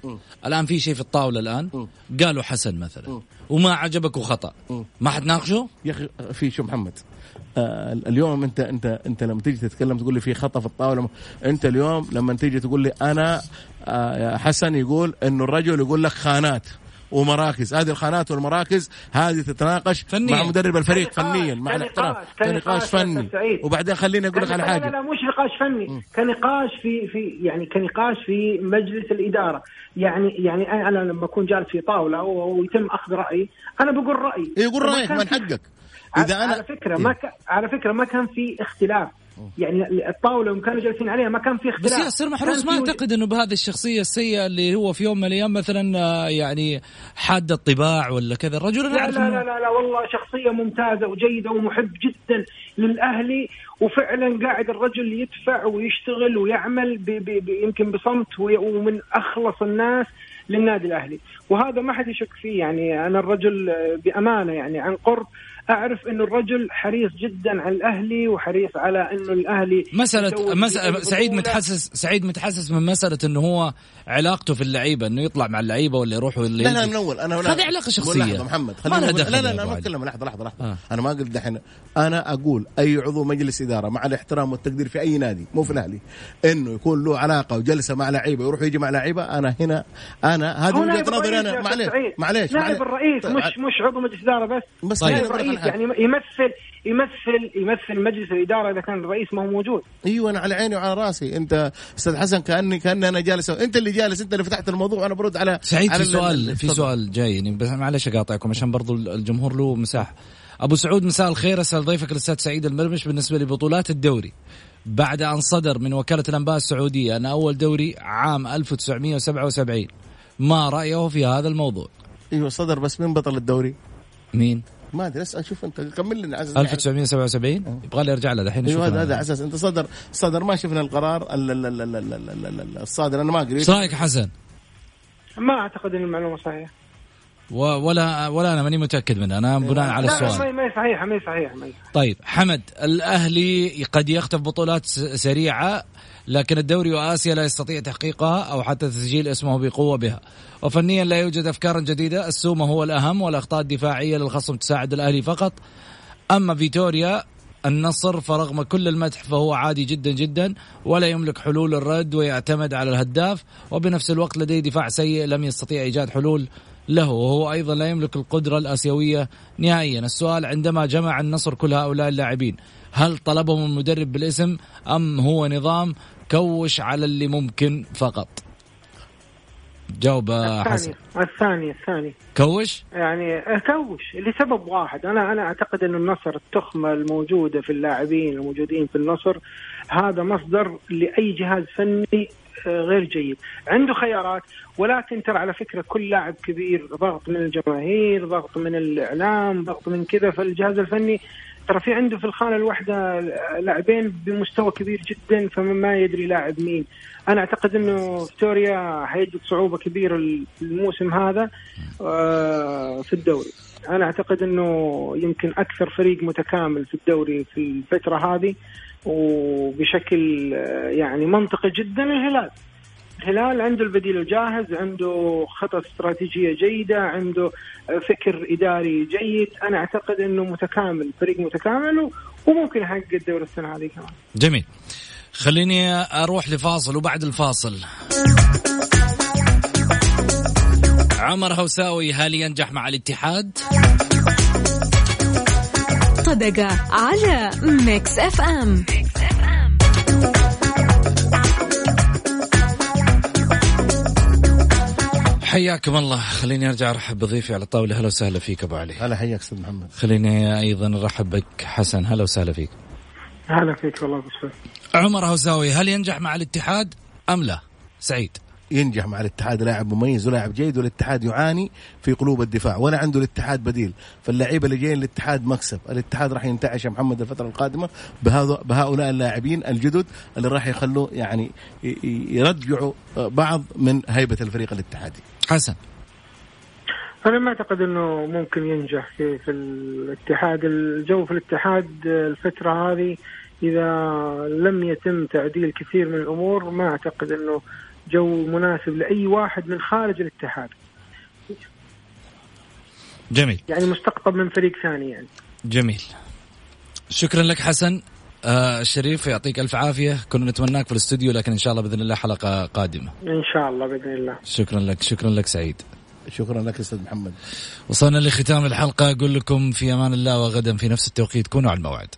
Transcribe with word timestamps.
الآن 0.46 0.66
في 0.66 0.80
شيء 0.80 0.94
في 0.94 1.00
الطاولة 1.00 1.40
الآن؟ 1.40 1.88
قالوا 2.22 2.42
حسن 2.42 2.78
مثلا. 2.78 3.20
وما 3.50 3.74
عجبك 3.74 4.16
وخطأ. 4.16 4.52
ما 5.00 5.10
حتناقشه؟ 5.10 5.68
يا 5.84 5.92
أخي 5.92 6.08
في 6.32 6.50
شو 6.50 6.62
محمد؟ 6.62 6.92
اليوم 8.06 8.44
انت 8.44 8.60
انت 8.60 9.00
انت 9.06 9.24
لما 9.24 9.40
تيجي 9.40 9.56
تتكلم 9.56 9.98
تقول 9.98 10.14
لي 10.14 10.20
في 10.20 10.34
خطأ 10.34 10.60
في 10.60 10.66
الطاولة 10.66 11.08
انت 11.44 11.66
اليوم 11.66 12.08
لما 12.12 12.34
تيجي 12.34 12.60
تقول 12.60 12.82
لي 12.82 12.92
أنا 13.02 13.40
آه 13.88 14.36
حسن 14.36 14.74
يقول 14.74 15.14
إنه 15.22 15.44
الرجل 15.44 15.78
يقول 15.80 16.02
لك 16.02 16.10
خانات 16.10 16.66
ومراكز. 17.10 17.74
هذه 17.74 17.90
الخانات 17.90 18.30
والمراكز 18.30 18.90
هذه 19.12 19.40
تتناقش 19.40 20.02
فنياً. 20.02 20.36
مع 20.36 20.42
مدرب 20.42 20.76
الفريق 20.76 21.12
فنيا. 21.12 21.54
مع 21.54 21.76
الاحترام 21.76 22.16
كنقاش 22.38 22.90
فني. 22.90 23.28
وبعدين 23.64 23.94
خليني 23.94 24.28
أقول 24.28 24.42
لك 24.42 24.50
على 24.50 24.62
حاجة. 24.62 24.90
لا 24.90 25.02
مش 25.02 25.18
نقاش 25.28 25.50
فني. 25.60 25.86
كنقاش 26.16 26.70
في 26.82 27.06
في 27.06 27.38
يعني 27.42 27.66
كنقاش 27.66 28.16
في 28.26 28.58
مجلس 28.62 29.12
الإدارة. 29.12 29.62
يعني 29.96 30.28
يعني 30.28 30.88
أنا 30.88 30.98
لما 30.98 31.24
أكون 31.24 31.46
جالس 31.46 31.68
في 31.68 31.80
طاولة 31.80 32.22
ويتم 32.22 32.86
أخذ 32.86 33.12
رأيي 33.12 33.48
أنا 33.80 33.92
بقول 33.92 34.16
رأيي. 34.16 34.54
إيه، 34.58 34.68
قول 34.68 34.82
فما 34.82 34.92
رأيك 34.92 35.10
من 35.10 35.28
حقك. 35.28 35.60
إذا 36.16 36.24
اذا 36.24 36.44
أنا 36.44 36.52
على 36.52 36.62
فكرة 36.64 36.98
ما 36.98 37.12
ك... 37.12 37.32
على 37.48 37.68
فكرة 37.68 37.92
ما 37.92 38.04
كان 38.04 38.26
في 38.26 38.56
اختلاف. 38.60 39.08
يعني 39.58 40.08
الطاولة 40.08 40.48
يوم 40.50 40.60
كانوا 40.60 40.80
جالسين 40.80 41.08
عليها 41.08 41.28
ما 41.28 41.38
كان 41.38 41.58
في 41.58 41.68
بس 41.68 41.74
اختلاف. 41.74 42.04
ياسر 42.04 42.28
محروس 42.28 42.66
ما 42.66 42.72
أعتقد 42.72 43.12
إنه 43.12 43.26
بهذه 43.26 43.52
الشخصية 43.52 44.00
السيئة 44.00 44.46
اللي 44.46 44.74
هو 44.74 44.92
في 44.92 45.04
يوم 45.04 45.18
من 45.18 45.24
الأيام 45.24 45.52
مثلا 45.52 45.98
آه، 45.98 46.28
يعني 46.28 46.80
حاد 47.16 47.52
الطباع 47.52 48.10
ولا 48.10 48.34
كذا. 48.34 48.56
الرجل 48.56 48.82
لا 48.82 48.88
لا 48.96 49.10
إنه- 49.12 49.18
لا 49.18 49.44
لا, 49.44 49.60
لا 49.60 49.68
والله 49.68 50.00
شخصية 50.12 50.50
ممتازة 50.50 51.06
وجيدة 51.06 51.50
ومحب 51.50 51.90
جدا 52.04 52.44
للأهلي 52.78 53.48
وفعلا 53.80 54.38
قاعد 54.46 54.70
الرجل 54.70 55.12
يدفع 55.12 55.64
ويشتغل 55.64 56.36
ويعمل 56.36 56.98
ب 56.98 57.04
ب 57.10 57.44
ب 57.44 57.48
يمكن 57.48 57.90
بصمت 57.90 58.38
ومن 58.38 59.00
أخلص 59.12 59.62
الناس 59.62 60.06
للنادي 60.48 60.86
الأهلي. 60.86 61.18
وهذا 61.50 61.80
ما 61.80 61.92
حد 61.92 62.08
يشك 62.08 62.32
فيه 62.42 62.58
يعني 62.58 63.06
أنا 63.06 63.18
الرجل 63.18 63.70
آه، 63.70 63.98
بأمانة 64.04 64.52
يعني 64.52 64.78
عن 64.78 64.96
قرب 64.96 65.26
أعرف 65.70 66.06
إنه 66.06 66.24
الرجل 66.24 66.68
حريص 66.70 67.12
جدا 67.12 67.50
على 67.62 67.74
الأهلي 67.76 68.28
وحريص 68.28 68.70
على 68.76 68.98
إنه 69.12 69.32
الأهلي 69.32 69.84
مسألة 69.92 70.30
في 70.92 71.04
سعيد. 71.04 71.32
متحسس 71.32 71.90
سعيد 71.92 72.24
متحسس 72.24 72.70
من 72.70 72.86
مسألة 72.86 73.18
إنه 73.24 73.40
هو 73.40 73.72
علاقته 74.06 74.54
في 74.54 74.60
اللعيبة 74.60 75.06
إنه 75.06 75.22
يطلع 75.22 75.46
مع 75.48 75.60
اللعيبة 75.60 75.98
ولا 75.98 76.16
يروح 76.16 76.38
ولا 76.38 76.48
لا 76.48 76.68
لا. 76.68 76.86
من 76.86 76.94
أول 76.94 77.20
أنا 77.20 77.40
هذه 77.40 77.64
علاقة 77.64 77.90
شخصية. 77.90 78.20
لحظة 78.24 78.44
محمد 78.44 78.74
ما 78.86 78.96
خلينا 79.00 79.10
لا 79.12 79.30
لا 79.42 79.52
لا 79.52 79.64
ما 79.64 79.70
علي. 79.70 79.78
اتكلم 79.78 80.04
لحظة 80.04 80.26
لحظة 80.26 80.44
لحظة 80.44 80.64
آه. 80.70 80.76
أنا 80.92 81.02
ما 81.02 81.10
قلت 81.10 81.22
دحين 81.30 81.58
أنا 81.96 82.32
أقول 82.32 82.66
أي 82.78 82.96
عضو 82.96 83.24
مجلس 83.24 83.62
إدارة 83.62 83.88
مع 83.88 84.06
الاحترام 84.06 84.52
والتقدير 84.52 84.88
في 84.88 85.00
أي 85.00 85.18
نادي 85.18 85.46
مو 85.54 85.62
في 85.62 85.70
الأهلي 85.70 85.98
إنه 86.44 86.70
يكون 86.70 87.04
له 87.04 87.18
علاقة 87.18 87.56
وجلسة 87.56 87.94
مع 87.94 88.10
لعيبة 88.10 88.44
يروح 88.46 88.62
يجي 88.62 88.78
مع 88.78 88.90
لعيبة 88.90 89.22
أنا 89.24 89.54
هنا 89.60 89.84
أنا 90.24 90.68
هذه 90.68 90.76
وجهة 90.76 91.00
نظري 91.18 91.40
أنا 91.40 91.60
معليش. 91.60 91.88
معليش 92.18 92.52
نائب. 92.52 92.82
الرئيس 92.82 93.24
مش 93.24 93.58
مش 93.58 93.74
عضو 93.86 94.00
مجلس 94.00 94.22
إدارة 94.22 94.46
بس 94.46 94.62
بس 94.90 95.00
طيب. 95.00 95.55
الرئيس. 95.58 95.80
يعني 95.80 95.82
يمثل 96.04 96.52
يمثل 96.86 97.50
يمثل 97.56 98.02
مجلس 98.04 98.32
الإدارة 98.32 98.70
إذا 98.72 98.80
كان 98.80 98.98
الرئيس 99.04 99.28
ما 99.32 99.42
هو 99.42 99.46
موجود. 99.46 99.82
أيوه 100.06 100.30
أنا 100.30 100.38
على 100.38 100.54
عيني 100.54 100.76
وعلى 100.76 100.94
رأسي. 100.94 101.36
أنت 101.36 101.72
أستاذ 101.98 102.16
حسن 102.16 102.38
كاني 102.40 102.78
كأني 102.78 103.08
أنا 103.08 103.20
جالس. 103.20 103.50
أنت 103.50 103.76
اللي 103.76 103.92
جالس 103.92 104.20
أنت 104.20 104.32
اللي 104.32 104.44
فتحت 104.44 104.68
الموضوع. 104.68 105.02
وأنا 105.02 105.14
برد 105.14 105.36
على 105.36 105.58
سعيد 105.62 105.90
على 105.90 106.04
في 106.04 106.10
ال- 106.10 106.16
ال- 106.16 106.20
سؤال 106.22 106.56
في. 106.56 106.68
سؤال 106.68 107.10
جاي. 107.10 107.34
يعني 107.34 107.50
بس 107.50 107.68
معلش 107.68 108.08
أقاطعكم 108.08 108.50
عشان 108.50 108.70
برضو 108.70 108.94
الجمهور 108.94 109.56
له 109.56 109.74
مساحة. 109.74 110.14
أبو 110.60 110.76
سعود 110.76 111.04
مساء 111.04 111.28
الخير. 111.28 111.60
أسأل 111.60 111.84
ضيفك 111.84 112.12
الأستاذ 112.12 112.34
سعيد 112.38 112.66
المرمش 112.66 113.04
بالنسبة 113.08 113.38
لبطولات 113.38 113.90
الدوري. 113.90 114.32
بعد 114.86 115.22
أن 115.22 115.40
صدر 115.40 115.78
من 115.78 115.92
وكالة 115.92 116.24
الأنباء 116.28 116.56
السعودية 116.56 117.16
أن 117.16 117.26
أول 117.26 117.58
دوري 117.58 117.94
عام 117.98 118.46
1977 118.46 119.86
ما 120.38 120.68
رأيه 120.68 121.08
في 121.08 121.26
هذا 121.26 121.48
الموضوع؟ 121.48 121.88
أيوه 122.32 122.48
صدر 122.48 122.78
بس 122.78 123.00
مين 123.00 123.14
بطل 123.14 123.36
الدوري؟ 123.36 123.74
مين؟ 124.34 124.62
ما 124.94 125.06
أدري 125.06 125.22
اسأل 125.22 125.44
شوف 125.44 125.64
أنت 125.64 125.80
كمل 125.80 126.22
لنا 126.22 126.36
عزز 126.36 126.56
1977 126.56 127.66
أه. 127.66 127.80
يبغى 127.84 128.04
لي 128.04 128.12
أرجع 128.12 128.32
له 128.32 128.42
الحين 128.42 128.66
أيوه، 128.66 128.84
شوف 128.84 128.92
هذا 128.92 129.02
هذا 129.02 129.14
على 129.14 129.22
أساس 129.22 129.40
أنت 129.40 129.56
صدر 129.56 129.86
صدر 130.12 130.44
ما 130.44 130.56
شفنا 130.56 130.80
القرار 130.80 131.26
الصادر 132.82 133.20
أنا 133.20 133.32
ما 133.32 133.38
قريت 133.38 133.52
إيش 133.52 133.70
رأيك 133.70 133.92
حسن؟ 133.92 134.28
ما 135.38 135.54
أعتقد 135.54 135.94
إن 135.94 136.02
المعلومة 136.02 136.36
صحيحة. 136.36 136.70
ولا 137.50 138.28
ولا 138.28 138.52
أنا 138.52 138.62
ماني 138.62 138.78
متأكد 138.78 139.18
منها 139.18 139.38
أنا 139.38 139.58
بناء 139.58 139.90
على 139.90 140.06
لا 140.06 140.12
السؤال. 140.12 140.38
ما 140.38 140.52
ما 140.52 140.62
هي 140.62 140.70
صحيحه 140.70 141.06
ما 141.06 141.14
هي 141.14 141.20
صحيحه. 141.20 141.72
طيب 141.94 142.16
حمد 142.22 142.60
الأهلي 142.82 143.84
قد 143.92 144.08
يخطف 144.08 144.40
بطولات 144.40 144.86
سريعة 144.86 145.84
لكن 146.28 146.58
الدوري 146.58 146.94
وآسيا 146.94 147.34
لا 147.34 147.44
يستطيع 147.44 147.80
تحقيقها 147.80 148.42
أو 148.42 148.62
حتى 148.62 148.88
تسجيل 148.88 149.28
اسمه 149.28 149.58
بقوة 149.58 149.96
بها. 149.96 150.20
وفنيا 150.62 151.04
لا 151.04 151.16
يوجد 151.20 151.46
افكار 151.46 151.80
جديدة 151.80 152.28
السومة 152.28 152.64
هو 152.64 152.84
الأهم 152.84 153.22
والأخطاء 153.22 153.60
الدفاعية 153.60 154.18
للخصم 154.18 154.56
تساعد 154.56 154.92
الأهلي 154.92 155.22
فقط. 155.22 155.52
أما 156.30 156.54
فيتوريا 156.54 157.22
النصر 157.66 158.20
فرغم 158.20 158.62
كل 158.62 158.88
المدح 158.88 159.24
فهو 159.24 159.54
عادي 159.54 159.84
جدا 159.84 160.10
جدا 160.10 160.54
ولا 160.84 161.06
يملك 161.06 161.38
حلول 161.38 161.74
الرد 161.74 162.14
ويعتمد 162.14 162.74
على 162.74 162.90
الهداف 162.90 163.44
وبنفس 163.70 164.10
الوقت 164.10 164.36
لديه 164.36 164.60
دفاع 164.60 164.88
سيء 164.88 165.24
لم 165.24 165.44
يستطيع 165.44 165.82
إيجاد 165.82 166.10
حلول 166.10 166.48
له 166.88 167.10
وهو 167.10 167.52
أيضا 167.52 167.74
لا 167.74 167.90
يملك 167.90 168.16
القدرة 168.16 168.58
الآسيوية 168.58 169.28
نهائيا. 169.58 170.00
السؤال 170.00 170.46
عندما 170.46 170.86
جمع 170.86 171.20
النصر 171.20 171.54
كل 171.54 171.74
هؤلاء 171.74 172.08
اللاعبين 172.08 172.56
هل 172.92 173.18
طلبهم 173.18 173.64
المدرب 173.64 174.12
بالاسم 174.12 174.56
أم 174.88 175.20
هو 175.20 175.46
نظام 175.46 175.94
كوش 176.30 176.80
على 176.80 177.04
اللي 177.04 177.26
ممكن 177.28 177.84
فقط؟ 177.94 178.28
جاوب 180.00 180.30
حسن. 180.66 180.92
الثاني 181.16 181.22
الثاني 181.22 181.70
الثاني. 181.70 182.14
كوش؟ 182.36 182.84
يعني 182.92 183.42
كوش 183.60 184.02
لسبب 184.14 184.68
واحد. 184.68 185.06
أنا 185.06 185.32
أنا 185.32 185.42
أعتقد 185.42 185.84
انه 185.84 185.98
النصر 185.98 186.36
التخمة 186.36 186.92
الموجودة 186.92 187.60
في 187.60 187.70
اللاعبين 187.70 188.32
الموجودين 188.32 188.86
في 188.86 188.96
النصر 188.96 189.36
هذا 189.88 190.22
مصدر 190.22 190.78
لأي 190.90 191.32
جهاز 191.32 191.64
فني 191.74 192.28
آه، 192.66 192.80
غير 192.80 193.04
جيد. 193.04 193.36
عنده 193.68 193.94
خيارات 193.94 194.42
ولكن 194.78 195.22
ترى 195.22 195.38
على 195.38 195.54
فكرة 195.54 195.84
كل 195.88 196.10
لاعب 196.10 196.34
كبير 196.34 196.86
ضغط 196.86 197.28
من 197.28 197.36
الجماهير 197.36 198.26
ضغط 198.26 198.58
من 198.58 198.74
الإعلام 198.74 199.64
ضغط 199.64 199.88
من 199.88 200.04
كذا 200.04 200.30
فالجهاز 200.30 200.78
الفني. 200.78 201.20
ترى 201.68 201.80
في 201.80 201.92
عنده 201.92 202.18
في 202.18 202.24
الخانة 202.24 202.56
الواحدة 202.56 203.20
لاعبين 203.60 204.12
بمستوى 204.26 204.70
كبير 204.70 205.00
جدا 205.06 205.48
فما 205.48 205.98
يدري 205.98 206.26
لاعب 206.26 206.60
مين. 206.60 206.84
أنا 207.28 207.40
أعتقد 207.40 207.76
إنه 207.76 208.24
فيتوريا 208.24 209.06
حيجد 209.06 209.40
صعوبة 209.44 209.78
كبيرة 209.78 210.20
الموسم 210.62 211.14
هذا 211.14 211.50
آه، 212.00 213.02
في 213.02 213.12
الدوري. 213.12 213.52
أنا 213.88 214.04
أعتقد 214.04 214.42
إنه 214.42 215.12
يمكن 215.16 215.52
أكثر 215.58 215.90
فريق 215.90 216.22
متكامل 216.22 216.86
في 216.86 216.94
الدوري 216.94 217.44
في 217.44 217.60
الفترة 217.60 218.34
هذه. 218.34 218.54
وبشكل 219.06 220.54
آه، 220.54 220.88
يعني 220.88 221.26
منطقي 221.26 221.70
جدا 221.70 222.02
الهلال. 222.02 222.50
الهلال 223.22 223.60
عنده 223.60 223.84
البديل 223.84 224.16
الجاهز 224.16 224.72
عنده 224.72 225.46
خطط 225.48 225.86
استراتيجية 225.86 226.54
جيدة 226.54 227.00
عنده 227.00 227.50
آه، 227.90 227.98
فكر 227.98 228.46
إداري 228.50 229.04
جيد. 229.04 229.48
أنا 229.62 229.78
أعتقد 229.78 230.20
إنه 230.20 230.44
متكامل 230.44 231.10
فريق 231.20 231.40
متكامل 231.40 232.10
وممكن 232.46 232.80
يحقق 232.80 233.14
الدوري 233.14 233.42
السنة 233.42 233.76
هذه 233.76 233.86
كمان. 233.86 234.08
جميل. 234.36 234.64
خليني 235.32 235.94
أروح 235.94 236.48
لفاصل 236.48 236.96
وبعد 236.96 237.22
الفاصل. 237.22 237.76
عمر 241.20 241.52
هوساوي 241.52 242.12
هل 242.12 242.34
ينجح 242.34 242.72
مع 242.72 242.88
الاتحاد؟ 242.88 243.58
صدقة 246.26 246.68
على 246.90 247.50
ميكس 247.62 248.18
اف 248.18 248.40
ام 248.40 248.84
حياكم 255.42 255.96
الله. 255.96 256.20
خليني 256.20 256.68
أرجع 256.68 256.90
أرحب 256.90 257.18
بضيفي 257.18 257.54
على 257.54 257.62
الطاولة. 257.62 258.00
هلا 258.00 258.06
وسهلا 258.06 258.38
فيك 258.38 258.64
أبو 258.64 258.76
علي. 258.76 258.94
هلا 258.94 259.16
حياك 259.16 259.40
أستاذ 259.40 259.60
محمد. 259.60 259.92
خليني 259.92 260.60
أيضا 260.60 261.02
أرحب 261.02 261.30
بك. 261.30 261.64
حسن 261.64 262.06
هلا 262.06 262.22
وسهلا 262.22 262.52
فيك. 262.52 262.70
هلا 263.46 263.74
فيك 263.74 264.02
والله 264.02 264.18
أبو 264.18 264.28
عمر 264.94 265.26
هوساوي 265.26 265.72
هل 265.72 265.88
ينجح 265.88 266.20
مع 266.20 266.34
الاتحاد 266.34 266.94
أم 267.28 267.42
لا؟ 267.42 267.60
سعيد. 268.00 268.38
ينجح 268.70 269.06
مع 269.06 269.20
الاتحاد 269.20 269.62
لاعب 269.62 269.94
مميز 269.94 270.28
ولاعب 270.28 270.52
جيد 270.52 270.78
والاتحاد 270.78 271.24
يعاني 271.24 271.70
في 272.02 272.12
قلوب 272.12 272.42
الدفاع. 272.42 272.76
ولا 272.76 272.98
عنده 272.98 273.18
الاتحاد 273.18 273.64
بديل. 273.64 273.92
فاللعيبة 274.22 274.64
اللي 274.66 274.76
جايين 274.76 274.98
الاتحاد 274.98 275.46
مكسب. 275.46 275.80
الاتحاد 275.90 276.32
راح 276.32 276.44
ينتعش 276.44 276.84
يا 276.84 276.90
محمد 276.90 277.20
الفترة 277.20 277.46
القادمة 277.46 277.88
بهذا 278.22 278.62
بهؤلاء 278.64 279.10
اللاعبين 279.10 279.66
الجدد 279.66 280.06
اللي 280.36 280.48
راح 280.48 280.66
يخلوا 280.66 281.08
يعني 281.12 281.50
يرجعوا 282.30 282.92
بعض 283.16 283.62
من 283.76 284.02
هيبة 284.08 284.36
الفريق 284.40 284.72
الاتحادي. 284.72 285.20
حسن. 285.48 285.74
أنا 287.26 287.38
ما 287.38 287.48
أعتقد 287.48 287.80
إنه 287.80 288.26
ممكن 288.26 288.66
ينجح 288.66 289.10
في, 289.16 289.38
في 289.38 289.50
الاتحاد. 289.50 290.64
الجو 290.64 291.24
في 291.24 291.30
الاتحاد 291.30 292.06
الفترة 292.06 292.92
هذه 292.92 293.16
إذا 293.62 293.88
لم 294.48 294.84
يتم 294.84 295.26
تعديل 295.26 295.72
كثير 295.72 296.08
من 296.08 296.14
الأمور 296.14 296.70
ما 296.70 296.88
أعتقد 296.88 297.32
إنه 297.32 297.60
جو 298.10 298.46
مناسب 298.46 298.88
لأي 298.88 299.26
واحد 299.26 299.68
من 299.68 299.80
خارج 299.80 300.20
الاتحاد. 300.20 300.68
جميل. 303.30 303.62
يعني 303.68 303.86
مستقطب 303.86 304.34
من 304.34 304.48
فريق 304.48 304.72
ثاني 304.82 305.10
يعني. 305.10 305.26
جميل. 305.64 306.02
شكرا 307.10 307.42
لك 307.42 307.60
حسن. 307.60 308.02
آه 308.44 308.80
الشريف 308.80 309.26
يعطيك 309.26 309.60
ألف 309.60 309.74
عافية. 309.74 310.18
كنا 310.28 310.50
نتمناك 310.50 310.86
في 310.86 310.92
الاستوديو 310.92 311.32
لكن 311.32 311.52
إن 311.52 311.58
شاء 311.58 311.70
الله 311.70 311.82
بإذن 311.82 312.00
الله 312.00 312.14
حلقة 312.14 312.66
قادمة. 312.66 313.12
إن 313.22 313.42
شاء 313.52 313.68
الله 313.68 313.86
بإذن 313.86 314.12
الله. 314.12 314.38
شكرا 314.44 314.80
لك 314.80 315.02
شكرا 315.02 315.30
لك 315.30 315.46
سعيد. 315.46 315.82
شكرا 316.28 316.62
لك 316.62 316.80
أستاذ 316.80 317.02
محمد. 317.02 317.32
وصلنا 317.88 318.18
لختام 318.18 318.66
الحلقة. 318.66 319.10
أقول 319.10 319.34
لكم 319.34 319.70
في 319.70 319.92
أمان 319.92 320.12
الله 320.12 320.40
وغدا 320.40 320.76
في 320.76 320.88
نفس 320.88 321.08
التوقيت. 321.08 321.46
كونوا 321.46 321.70
على 321.70 321.78
الموعد. 321.78 322.14